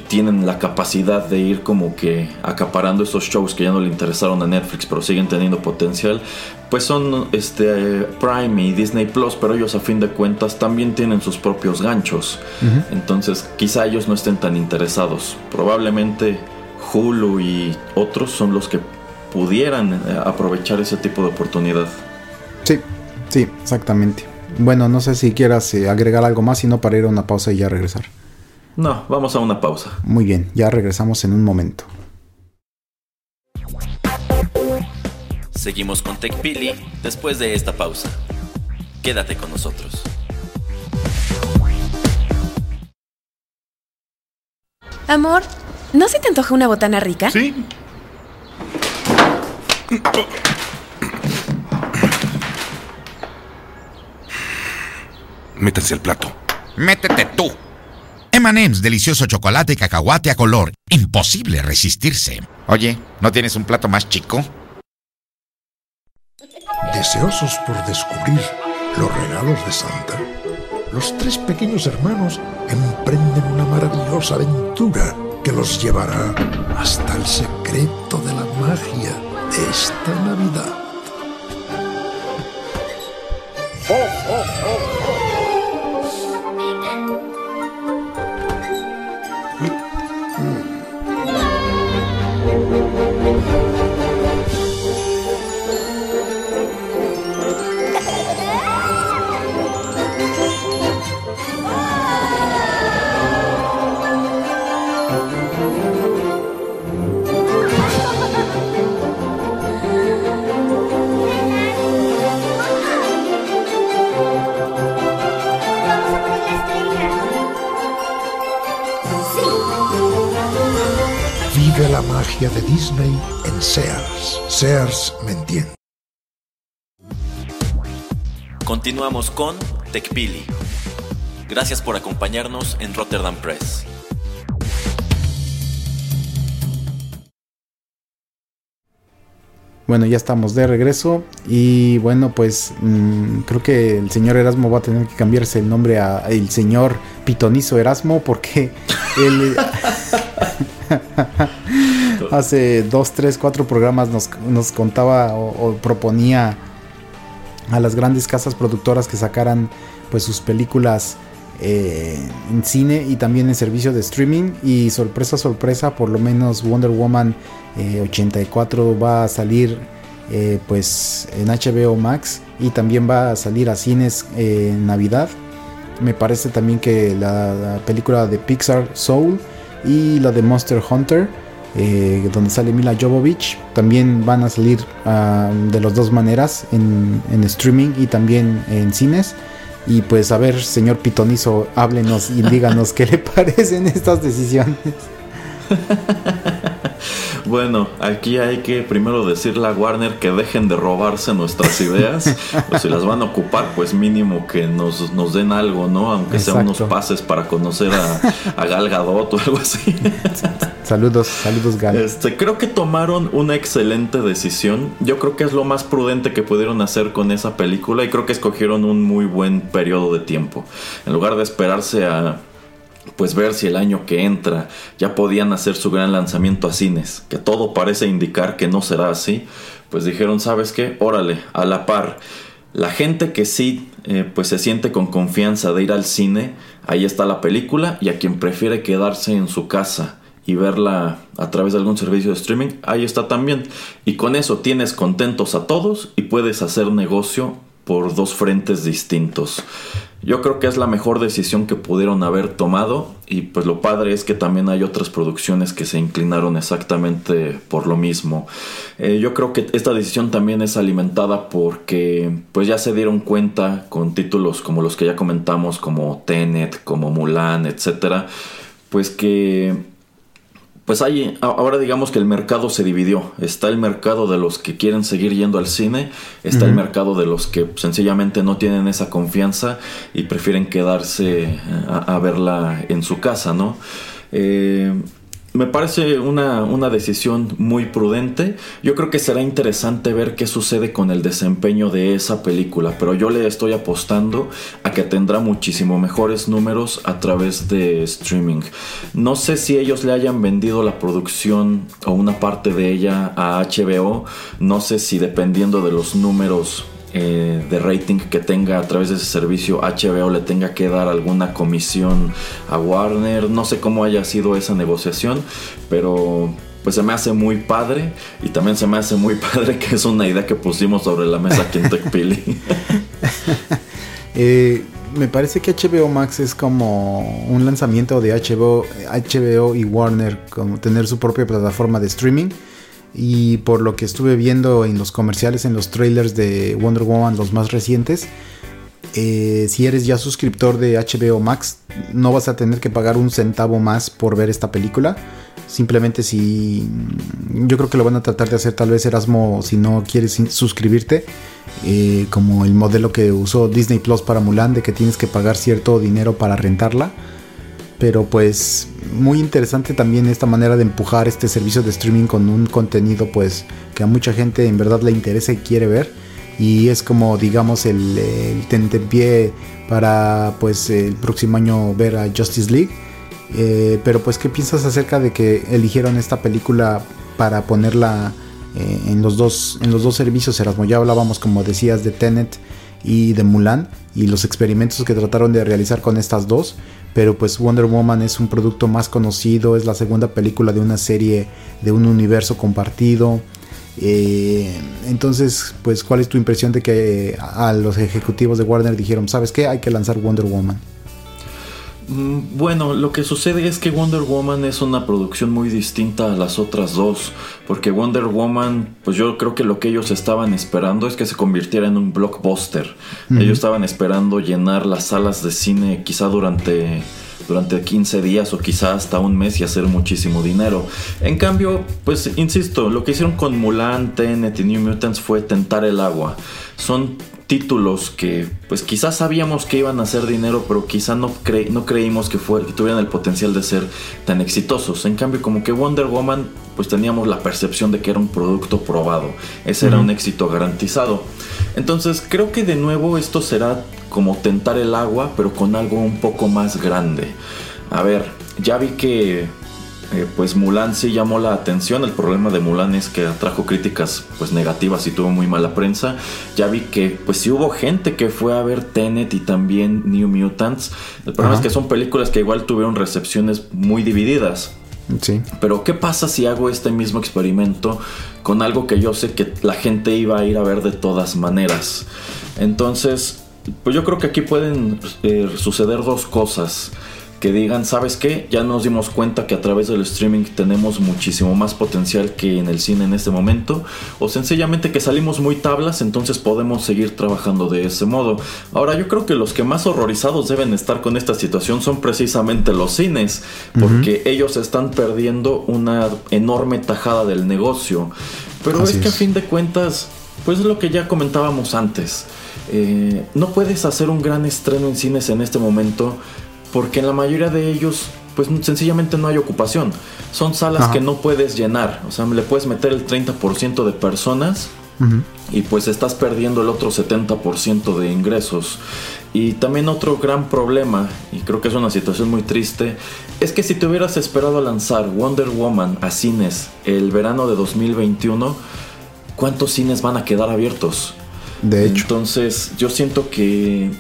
[0.08, 4.42] tienen la capacidad de ir como que acaparando esos shows que ya no le interesaron
[4.42, 6.22] a Netflix pero siguen teniendo potencial,
[6.70, 11.22] pues son este Prime y Disney Plus, pero ellos a fin de cuentas también tienen
[11.22, 12.40] sus propios ganchos.
[12.92, 15.38] Entonces, quizá ellos no estén tan interesados.
[15.52, 16.40] Probablemente
[16.94, 18.80] Hulu y otros son los que
[19.32, 21.88] pudieran eh, aprovechar ese tipo de oportunidad.
[22.64, 22.80] Sí,
[23.30, 24.24] sí, exactamente.
[24.58, 27.52] Bueno, no sé si quieras eh, agregar algo más, sino para ir a una pausa
[27.52, 28.04] y ya regresar.
[28.78, 29.90] No, vamos a una pausa.
[30.04, 31.84] Muy bien, ya regresamos en un momento.
[35.50, 38.08] Seguimos con TechPili después de esta pausa.
[39.02, 40.04] Quédate con nosotros.
[45.08, 45.42] Amor,
[45.94, 47.32] ¿no se te antoja una botana rica?
[47.32, 47.66] Sí.
[55.56, 56.32] Métanse al plato.
[56.76, 57.52] Métete tú.
[58.38, 60.72] M&M's, delicioso chocolate y cacahuate a color.
[60.92, 62.40] Imposible resistirse.
[62.68, 64.46] Oye, ¿no tienes un plato más chico?
[66.94, 68.40] Deseosos por descubrir
[68.98, 70.20] los regalos de Santa,
[70.94, 76.36] los tres pequeños hermanos emprenden una maravillosa aventura que los llevará
[76.78, 79.14] hasta el secreto de la magia
[79.50, 80.88] de esta Navidad.
[83.90, 85.07] Vive
[122.48, 124.40] magia de Disney en Sears.
[124.48, 125.72] Sears me entiende.
[128.66, 129.56] Continuamos con
[129.92, 130.46] TechPili.
[131.50, 133.86] Gracias por acompañarnos en Rotterdam Press.
[139.88, 144.80] Bueno, ya estamos de regreso y bueno, pues mm, creo que el señor Erasmo va
[144.80, 148.70] a tener que cambiarse el nombre a el señor Pitonizo Erasmo porque
[149.18, 149.56] él
[152.32, 156.58] hace dos, tres, cuatro programas nos, contaba o, proponía
[157.72, 159.70] a las grandes casas productoras que sacaran
[160.10, 161.18] pues sus películas
[161.60, 162.18] eh,
[162.50, 164.54] en cine y también en servicio de streaming.
[164.64, 167.36] Y sorpresa sorpresa por lo menos Wonder Woman
[167.78, 169.78] eh, 84 va a salir
[170.30, 175.30] eh, pues en HBO Max y también va a salir a cines eh, en Navidad.
[176.02, 179.40] Me parece también que la película de Pixar Soul
[179.86, 181.30] y la de Monster Hunter
[181.78, 187.22] eh, donde sale Mila Jovovich también van a salir ah, de las dos maneras en,
[187.32, 189.36] en streaming y también en cines
[189.88, 194.78] y pues a ver, señor Pitonizo, háblenos y díganos qué le parecen estas decisiones.
[197.46, 202.36] Bueno, aquí hay que primero decirle a Warner que dejen de robarse nuestras ideas.
[202.70, 206.12] o si las van a ocupar, pues mínimo que nos, nos den algo, ¿no?
[206.12, 206.94] Aunque sean unos Exacto.
[206.94, 208.20] pases para conocer a,
[208.58, 209.96] a Gal Gadot o algo así.
[210.88, 211.98] Saludos, saludos Gal.
[211.98, 214.94] Este, creo que tomaron una excelente decisión.
[215.02, 218.26] Yo creo que es lo más prudente que pudieron hacer con esa película y creo
[218.26, 220.64] que escogieron un muy buen periodo de tiempo.
[221.06, 222.40] En lugar de esperarse a
[223.18, 227.26] pues ver si el año que entra ya podían hacer su gran lanzamiento a cines,
[227.28, 229.46] que todo parece indicar que no será así,
[229.90, 230.96] pues dijeron, ¿sabes qué?
[231.00, 232.18] Órale, a la par.
[232.72, 236.54] La gente que sí eh, pues se siente con confianza de ir al cine,
[236.86, 241.52] ahí está la película y a quien prefiere quedarse en su casa y verla a
[241.52, 243.64] través de algún servicio de streaming, ahí está también.
[244.06, 249.64] Y con eso tienes contentos a todos y puedes hacer negocio por dos frentes distintos.
[250.24, 254.14] Yo creo que es la mejor decisión que pudieron haber tomado y pues lo padre
[254.14, 258.48] es que también hay otras producciones que se inclinaron exactamente por lo mismo.
[258.98, 263.86] Eh, yo creo que esta decisión también es alimentada porque pues ya se dieron cuenta
[263.90, 268.28] con títulos como los que ya comentamos como Tenet, como Mulan, etcétera,
[268.90, 269.97] pues que
[270.88, 273.34] pues hay, ahora digamos que el mercado se dividió.
[273.42, 276.12] Está el mercado de los que quieren seguir yendo al cine,
[276.46, 279.80] está el mercado de los que sencillamente no tienen esa confianza
[280.14, 283.76] y prefieren quedarse a, a verla en su casa, ¿no?
[284.32, 284.94] Eh,
[285.58, 288.58] me parece una, una, decisión muy prudente.
[288.84, 293.16] Yo creo que será interesante ver qué sucede con el desempeño de esa película, pero
[293.16, 294.50] yo le estoy apostando
[294.84, 298.62] a que tendrá muchísimo mejores números a través de streaming.
[299.16, 303.64] No sé si ellos le hayan vendido la producción o una parte de ella a
[303.64, 304.26] HBO,
[304.60, 309.16] no sé si dependiendo de los números eh, de rating que tenga a través de
[309.16, 312.34] ese servicio HBO le tenga que dar alguna comisión
[312.70, 313.50] a Warner.
[313.50, 315.42] No sé cómo haya sido esa negociación,
[315.90, 316.54] pero
[316.84, 320.06] pues se me hace muy padre y también se me hace muy padre que es
[320.06, 322.62] una idea que pusimos sobre la mesa aquí en TechPili.
[324.36, 324.84] eh,
[325.16, 330.78] me parece que HBO Max es como un lanzamiento de HBO, HBO y Warner, como
[330.80, 332.50] tener su propia plataforma de streaming
[333.14, 337.38] y por lo que estuve viendo en los comerciales, en los trailers de Wonder Woman,
[337.38, 338.28] los más recientes,
[339.16, 341.80] eh, si eres ya suscriptor de HBO Max,
[342.14, 345.16] no vas a tener que pagar un centavo más por ver esta película.
[345.68, 346.88] Simplemente si
[347.52, 350.40] yo creo que lo van a tratar de hacer tal vez Erasmo si no quieres
[350.50, 351.26] suscribirte,
[351.84, 355.58] eh, como el modelo que usó Disney Plus para Mulan, de que tienes que pagar
[355.58, 357.12] cierto dinero para rentarla.
[358.00, 362.68] Pero pues muy interesante también esta manera de empujar este servicio de streaming con un
[362.68, 366.12] contenido pues que a mucha gente en verdad le interesa y quiere ver.
[366.60, 369.52] Y es como digamos el, el pie
[369.90, 372.90] para pues el próximo año ver a Justice League.
[373.56, 377.02] Eh, pero pues qué piensas acerca de que eligieron esta película
[377.38, 378.34] para ponerla
[378.76, 382.58] eh, en los dos en los dos servicios Erasmo ya hablábamos como decías de Tenet
[383.06, 386.76] y de Mulan y los experimentos que trataron de realizar con estas dos
[387.18, 390.98] pero pues Wonder Woman es un producto más conocido, es la segunda película de una
[390.98, 391.48] serie
[391.82, 393.42] de un universo compartido.
[394.00, 394.72] Eh,
[395.08, 399.52] entonces, pues, ¿cuál es tu impresión de que a los ejecutivos de Warner dijeron, ¿sabes
[399.52, 399.66] qué?
[399.66, 400.80] Hay que lanzar Wonder Woman.
[402.08, 406.38] Mm, bueno, lo que sucede es que Wonder Woman es una producción muy distinta a
[406.38, 407.34] las otras dos,
[407.68, 411.36] porque Wonder Woman, pues yo creo que lo que ellos estaban esperando es que se
[411.36, 412.96] convirtiera en un blockbuster.
[413.30, 417.04] Ellos estaban esperando llenar las salas de cine quizá durante
[417.48, 420.86] durante 15 días o quizá hasta un mes y hacer muchísimo dinero.
[421.22, 425.86] En cambio, pues insisto, lo que hicieron con Mulan, Tenet y New Mutants fue tentar
[425.86, 426.36] el agua.
[426.76, 427.16] Son
[427.48, 431.32] títulos que pues quizás sabíamos que iban a hacer dinero, pero quizá no,
[431.72, 433.88] no creímos que, que tuvieran el potencial de ser
[434.26, 435.06] tan exitosos.
[435.06, 438.82] En cambio, como que Wonder Woman, pues teníamos la percepción de que era un producto
[438.82, 439.32] probado.
[439.66, 441.24] Ese era un éxito garantizado.
[441.76, 446.20] Entonces creo que de nuevo esto será como tentar el agua, pero con algo un
[446.20, 447.32] poco más grande.
[447.90, 448.26] A ver,
[448.62, 449.48] ya vi que
[450.14, 452.04] eh, pues Mulan sí llamó la atención.
[452.04, 456.16] El problema de Mulan es que atrajo críticas pues negativas y tuvo muy mala prensa.
[456.56, 460.30] Ya vi que pues sí hubo gente que fue a ver Tenet y también New
[460.30, 460.92] Mutants.
[461.26, 464.72] El problema es que son películas que igual tuvieron recepciones muy divididas.
[465.22, 465.42] Sí.
[465.60, 468.00] Pero ¿qué pasa si hago este mismo experimento
[468.44, 471.36] con algo que yo sé que la gente iba a ir a ver de todas
[471.36, 472.06] maneras?
[472.60, 473.44] Entonces,
[473.84, 476.92] pues yo creo que aquí pueden eh, suceder dos cosas
[477.40, 478.48] que digan, ¿sabes qué?
[478.50, 482.68] Ya nos dimos cuenta que a través del streaming tenemos muchísimo más potencial que en
[482.68, 483.84] el cine en este momento,
[484.20, 488.38] o sencillamente que salimos muy tablas, entonces podemos seguir trabajando de ese modo.
[488.74, 492.74] Ahora yo creo que los que más horrorizados deben estar con esta situación son precisamente
[492.74, 493.44] los cines,
[493.80, 498.10] porque ellos están perdiendo una enorme tajada del negocio.
[498.64, 500.08] Pero es que a fin de cuentas,
[500.46, 502.26] pues es lo que ya comentábamos antes.
[502.72, 506.18] Eh, no puedes hacer un gran estreno en cines en este momento
[506.72, 508.08] porque en la mayoría de ellos
[508.38, 509.92] pues sencillamente no hay ocupación.
[510.32, 514.70] Son salas que no puedes llenar, o sea, le puedes meter el 30% de personas
[515.52, 518.78] y pues estás perdiendo el otro 70% de ingresos.
[519.34, 522.98] Y también otro gran problema, y creo que es una situación muy triste,
[523.40, 527.56] es que si te hubieras esperado a lanzar Wonder Woman a cines el verano de
[527.56, 528.56] 2021,
[529.36, 531.16] ¿cuántos cines van a quedar abiertos?
[531.64, 532.04] De hecho.
[532.04, 533.92] Entonces yo siento que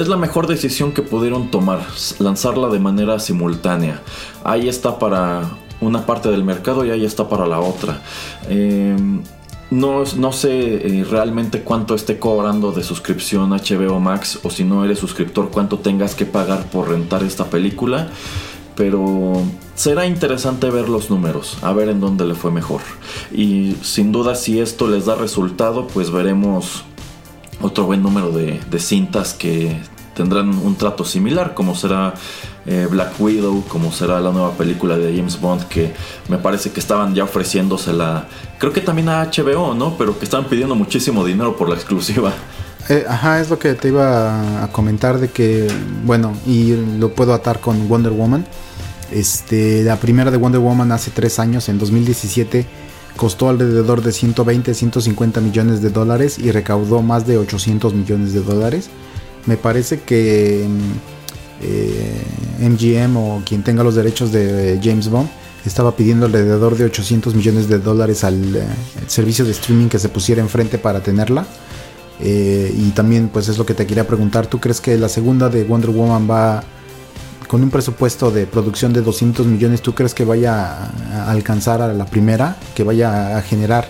[0.00, 1.80] es la mejor decisión que pudieron tomar,
[2.18, 4.00] lanzarla de manera simultánea.
[4.44, 5.42] Ahí está para
[5.80, 8.00] una parte del mercado y ahí está para la otra.
[8.48, 9.22] Em,
[9.70, 14.84] no, no, sé eh, realmente cuánto esté cobrando de suscripción HBO Max o si no
[14.84, 18.08] eres suscriptor cuánto tengas que pagar por rentar esta película.
[18.76, 19.42] Pero
[19.74, 22.80] será interesante ver los números, a ver en dónde le fue mejor.
[23.32, 26.84] Y sin duda si esto les da resultado, pues veremos
[27.60, 29.80] otro buen número de, cintas que
[30.14, 32.14] tendrán un trato similar, como será
[32.66, 35.92] eh, Black Widow, como será la nueva película de James Bond, que
[36.28, 38.26] me parece que estaban ya ofreciéndosela,
[38.58, 39.96] creo que también a HBO, ¿no?
[39.96, 42.32] Pero que estaban pidiendo muchísimo dinero por la exclusiva.
[42.90, 45.68] Eh, ajá, es lo que te iba a comentar de que,
[46.04, 48.46] bueno, y lo puedo atar con Wonder Woman.
[49.10, 52.66] Este, la primera de Wonder Woman hace tres años, en 2017,
[53.16, 58.42] costó alrededor de 120, 150 millones de dólares y recaudó más de 800 millones de
[58.42, 58.90] dólares.
[59.46, 60.66] Me parece que
[62.60, 65.28] MGM eh, o quien tenga los derechos de James Bond
[65.64, 68.64] estaba pidiendo alrededor de 800 millones de dólares al eh,
[69.06, 71.46] servicio de streaming que se pusiera enfrente para tenerla.
[72.20, 75.48] Eh, y también pues es lo que te quería preguntar, ¿tú crees que la segunda
[75.48, 76.64] de Wonder Woman va
[77.48, 81.92] con un presupuesto de producción de 200 millones, ¿tú crees que vaya a alcanzar a
[81.92, 82.56] la primera?
[82.76, 83.88] ¿Que vaya a generar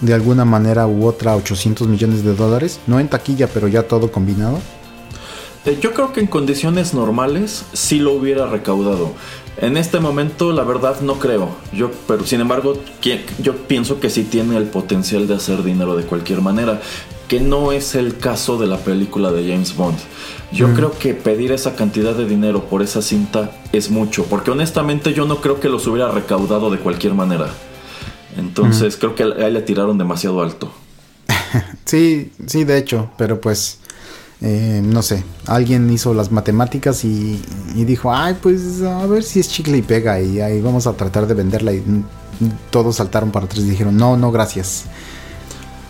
[0.00, 2.80] de alguna manera u otra 800 millones de dólares?
[2.86, 4.58] No en taquilla, pero ya todo combinado.
[5.66, 9.12] Eh, yo creo que en condiciones normales sí lo hubiera recaudado.
[9.58, 11.50] En este momento, la verdad, no creo.
[11.72, 12.74] Yo, pero sin embargo,
[13.42, 16.80] yo pienso que sí tiene el potencial de hacer dinero de cualquier manera
[17.28, 19.98] que no es el caso de la película de James Bond.
[20.50, 25.12] Yo creo que pedir esa cantidad de dinero por esa cinta es mucho, porque honestamente
[25.12, 27.48] yo no creo que los hubiera recaudado de cualquier manera.
[28.36, 30.72] Entonces creo que ahí le tiraron demasiado alto.
[31.84, 33.78] sí, sí, de hecho, pero pues
[34.40, 37.42] eh, no sé, alguien hizo las matemáticas y,
[37.74, 40.92] y, dijo, ay, pues a ver si es chicle y pega y ahí vamos a
[40.92, 41.82] tratar de venderla y
[42.70, 44.84] todos saltaron para atrás y dijeron, no, no, gracias.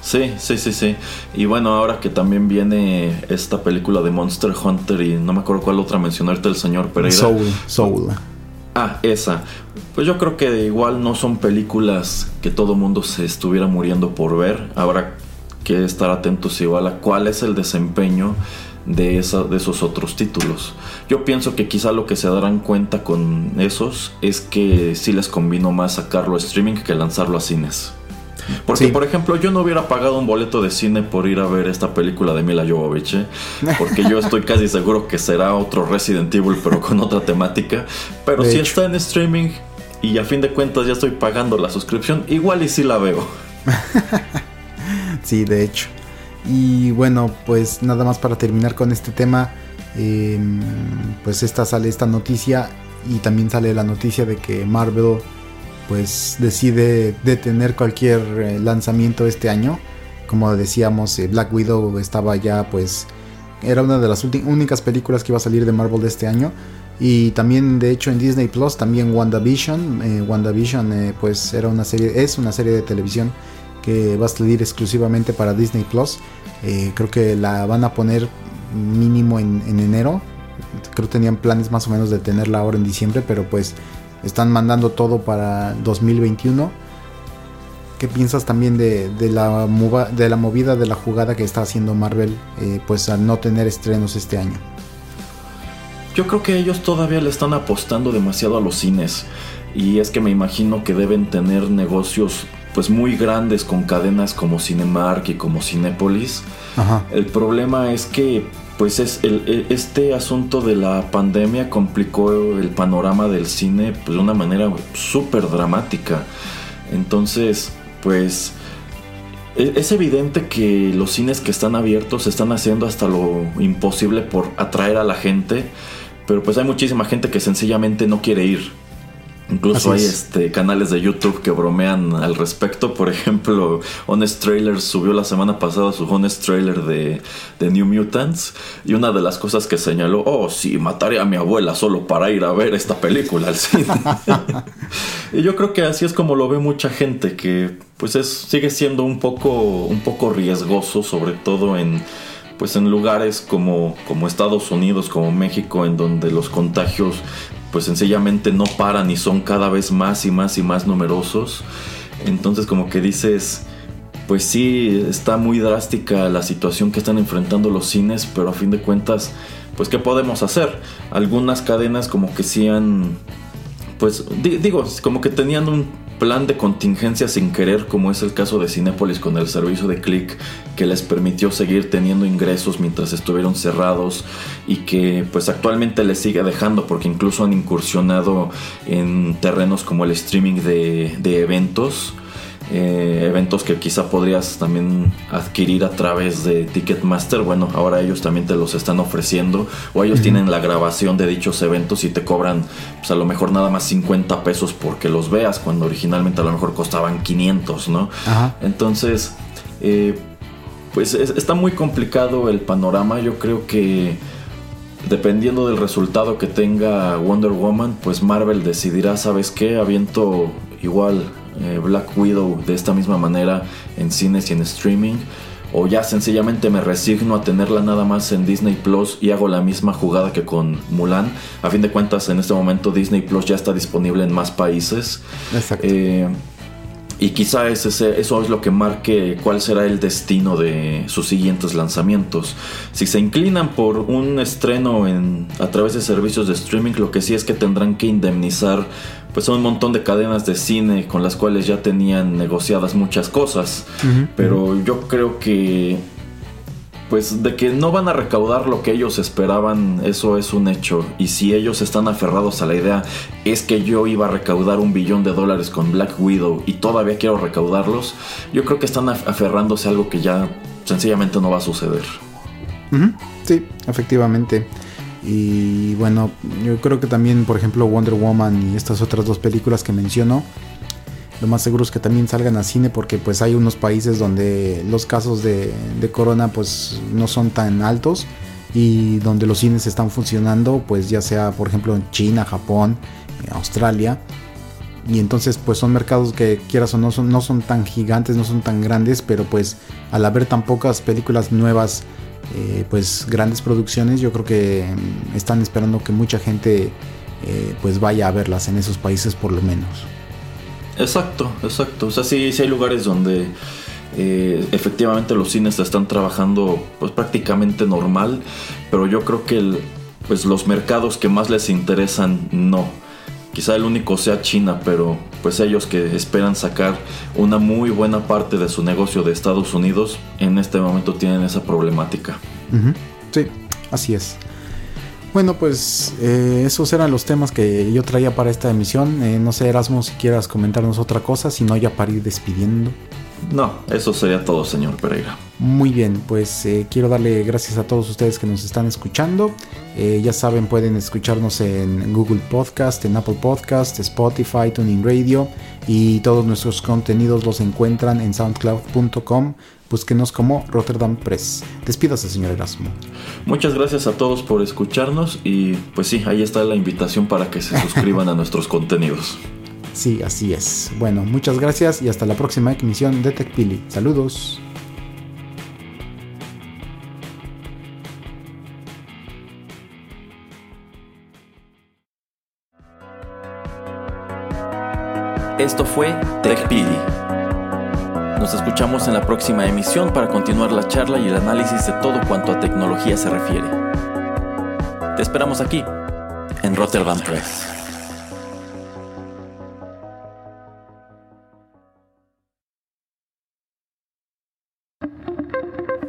[0.09, 0.97] Sí, sí, sí, sí.
[1.35, 5.61] Y bueno, ahora que también viene esta película de Monster Hunter y no me acuerdo
[5.61, 7.15] cuál otra mencionarte el señor Pereira.
[7.15, 8.09] Soul, Soul.
[8.75, 9.43] Ah, esa.
[9.95, 14.39] Pues yo creo que igual no son películas que todo mundo se estuviera muriendo por
[14.39, 14.71] ver.
[14.77, 15.19] Habrá
[15.63, 18.35] que estar atentos igual a cuál es el desempeño
[18.87, 20.73] de, esa, de esos otros títulos.
[21.11, 25.29] Yo pienso que quizá lo que se darán cuenta con esos es que sí les
[25.29, 27.93] convino más sacarlo a streaming que lanzarlo a cines.
[28.66, 31.68] Porque, por ejemplo, yo no hubiera pagado un boleto de cine por ir a ver
[31.68, 33.26] esta película de Mila Jovovich, ¿eh?
[33.78, 37.86] porque yo estoy casi seguro que será otro Resident Evil, pero con otra temática.
[38.24, 39.51] Pero si está en streaming
[40.03, 43.26] y a fin de cuentas ya estoy pagando la suscripción, igual y sí la veo.
[45.22, 45.88] sí, de hecho.
[46.46, 49.51] Y bueno, pues nada más para terminar con este tema,
[49.96, 50.61] em,
[51.24, 52.70] pues esta sale esta noticia
[53.11, 55.18] y también sale la noticia de que Marvel
[55.89, 59.78] pues decide detener cualquier eh, lanzamiento este año.
[60.26, 63.07] Como decíamos, eh, Black Widow estaba ya pues
[63.62, 66.53] era una de las únicas películas que iba a salir de Marvel de este año.
[67.01, 70.03] Y también, de hecho, en Disney Plus, también WandaVision.
[70.03, 73.32] Eh, WandaVision, pues era una serie, es una serie de televisión
[73.82, 76.18] que va a salir exclusivamente para Disney Plus.
[76.95, 78.28] creo que la van a poner
[78.74, 80.20] mínimo en, en enero.
[80.95, 83.74] Creo que tenían planes más o menos de tenerla ahora en diciembre, pero pues
[84.23, 86.71] están mandando todo para 2021.
[87.99, 89.66] ¿Qué piensas también de, la,
[90.12, 93.66] de la movida, de la jugada que está haciendo Marvel, eh, pues al no tener
[93.66, 94.57] estrenos este año?
[96.14, 99.27] Yo creo que ellos todavía le están apostando demasiado a los cines.
[99.75, 104.59] Y es que me imagino que deben tener negocios pues muy grandes con cadenas como
[104.59, 106.43] Cinemark y como Cinépolis.
[107.11, 108.47] El problema es que
[108.79, 114.22] pues es el, este asunto de la pandemia complicó el panorama del cine pues, de
[114.22, 116.24] una manera súper dramática.
[116.93, 117.72] Entonces,
[118.03, 118.53] pues
[119.57, 124.53] e, es evidente que los cines que están abiertos están haciendo hasta lo imposible por
[124.57, 125.64] atraer a la gente,
[126.26, 128.70] pero pues hay muchísima gente que sencillamente no quiere ir.
[129.51, 132.92] Incluso hay este, canales de YouTube que bromean al respecto.
[132.92, 137.22] Por ejemplo, Honest Trailer subió la semana pasada su Honest Trailer de,
[137.59, 138.55] de, New Mutants.
[138.84, 142.30] Y una de las cosas que señaló, oh sí, mataré a mi abuela solo para
[142.30, 143.86] ir a ver esta película al cine.
[145.32, 148.68] y yo creo que así es como lo ve mucha gente, que pues es, sigue
[148.68, 149.51] siendo un poco,
[149.86, 152.03] un poco riesgoso, sobre todo en
[152.59, 157.22] pues en lugares como, como Estados Unidos, como México, en donde los contagios
[157.73, 161.62] pues sencillamente no paran y son cada vez más y más y más numerosos.
[162.25, 163.62] Entonces como que dices,
[164.27, 168.71] pues sí, está muy drástica la situación que están enfrentando los cines, pero a fin
[168.71, 169.33] de cuentas,
[169.77, 170.81] pues ¿qué podemos hacer?
[171.11, 173.16] Algunas cadenas como que sí han,
[173.99, 175.87] pues digo, como que tenían un
[176.19, 180.01] plan de contingencia sin querer, como es el caso de Cinepolis con el servicio de
[180.01, 180.37] Click,
[180.77, 184.25] que les permitió seguir teniendo ingresos mientras estuvieron cerrados
[184.66, 188.51] y que pues actualmente les sigue dejando porque incluso han incursionado
[188.87, 192.14] en terrenos como el streaming de, de eventos
[192.71, 197.41] eh, eventos que quizá podrías también adquirir a través de Ticketmaster.
[197.41, 201.62] Bueno, ahora ellos también te los están ofreciendo o ellos tienen la grabación de dichos
[201.62, 202.64] eventos y te cobran
[202.99, 206.53] pues a lo mejor nada más 50 pesos porque los veas cuando originalmente a lo
[206.53, 208.11] mejor costaban 500, ¿no?
[208.61, 209.35] Entonces,
[209.81, 210.19] eh,
[210.93, 213.21] pues está muy complicado el panorama.
[213.21, 214.19] Yo creo que
[215.09, 219.77] dependiendo del resultado que tenga Wonder Woman, pues Marvel decidirá, ¿sabes qué?
[219.77, 220.51] Aviento
[220.83, 221.25] igual
[221.61, 223.63] eh, Black Widow de esta misma manera
[223.97, 225.17] en cines y en streaming.
[225.73, 229.61] O ya sencillamente me resigno a tenerla nada más en Disney Plus y hago la
[229.61, 231.31] misma jugada que con Mulan.
[231.63, 235.21] A fin de cuentas, en este momento Disney Plus ya está disponible en más países.
[235.55, 235.87] Exacto.
[235.87, 236.27] Eh,
[237.21, 242.55] y quizá eso es lo que marque cuál será el destino de sus siguientes lanzamientos.
[242.93, 247.21] Si se inclinan por un estreno en, a través de servicios de streaming, lo que
[247.21, 248.87] sí es que tendrán que indemnizar
[249.39, 253.86] pues un montón de cadenas de cine con las cuales ya tenían negociadas muchas cosas.
[254.34, 255.97] Pero yo creo que
[257.09, 261.07] pues de que no van a recaudar lo que ellos esperaban, eso es un hecho.
[261.18, 263.05] Y si ellos están aferrados a la idea,
[263.45, 267.16] es que yo iba a recaudar un billón de dólares con Black Widow y todavía
[267.16, 268.16] quiero recaudarlos,
[268.53, 270.49] yo creo que están aferrándose a algo que ya
[270.84, 272.03] sencillamente no va a suceder.
[273.45, 274.66] Sí, efectivamente.
[275.31, 276.31] Y bueno,
[276.64, 280.43] yo creo que también, por ejemplo, Wonder Woman y estas otras dos películas que menciono,
[281.43, 284.83] lo más seguro es que también salgan a cine porque pues hay unos países donde
[284.89, 285.70] los casos de,
[286.12, 288.26] corona pues no son tan altos
[288.72, 292.97] y donde los cines están funcionando pues ya sea por ejemplo en China, Japón,
[293.45, 294.18] eh, Australia.
[295.07, 298.45] Y entonces pues son mercados que quieras o no son, no son tan gigantes, no
[298.45, 299.76] son tan grandes pero pues
[300.11, 302.05] al haber tan pocas películas nuevas
[302.55, 306.90] eh, pues grandes producciones yo creo que mm, están esperando que mucha gente
[307.46, 309.88] eh, pues vaya a verlas en esos países por lo menos.
[310.99, 312.07] Exacto, exacto.
[312.07, 313.46] O sea, sí, sí hay lugares donde
[314.16, 318.42] eh, efectivamente los cines están trabajando pues prácticamente normal,
[318.90, 319.78] pero yo creo que
[320.26, 322.88] pues los mercados que más les interesan no.
[323.59, 326.97] Quizá el único sea China, pero pues ellos que esperan sacar
[327.35, 331.65] una muy buena parte de su negocio de Estados Unidos, en este momento tienen esa
[331.65, 332.39] problemática.
[333.33, 333.49] Sí,
[333.91, 334.37] así es.
[335.35, 339.25] Bueno, pues eh, esos eran los temas que yo traía para esta emisión.
[339.25, 342.93] Eh, no sé, Erasmo, si quieras comentarnos otra cosa, si no, ya para despidiendo.
[343.53, 345.36] No, eso sería todo, señor Pereira.
[345.59, 349.53] Muy bien, pues eh, quiero darle gracias a todos ustedes que nos están escuchando.
[349.97, 355.49] ya saben, pueden escucharnos en Google Podcast, en Apple Podcast, Spotify, Tuning Radio
[355.89, 359.55] y todos nuestros contenidos los encuentran en soundcloud.com
[359.91, 361.64] búsquenos como Rotterdam Press.
[361.86, 362.91] Despídase, señor Erasmo.
[363.47, 367.62] Muchas gracias a todos por escucharnos y pues sí, ahí está la invitación para que
[367.62, 369.39] se suscriban a nuestros contenidos.
[369.99, 370.92] Sí, así es.
[371.01, 373.82] Bueno, muchas gracias y hasta la próxima emisión de TechPili.
[373.88, 374.61] Saludos.
[385.59, 387.18] Esto fue TechPili
[388.38, 392.20] nos escuchamos en la próxima emisión para continuar la charla y el análisis de todo
[392.28, 393.68] cuanto a tecnología se refiere.
[395.16, 395.84] Te esperamos aquí,
[396.62, 397.68] en Rotterdam Press.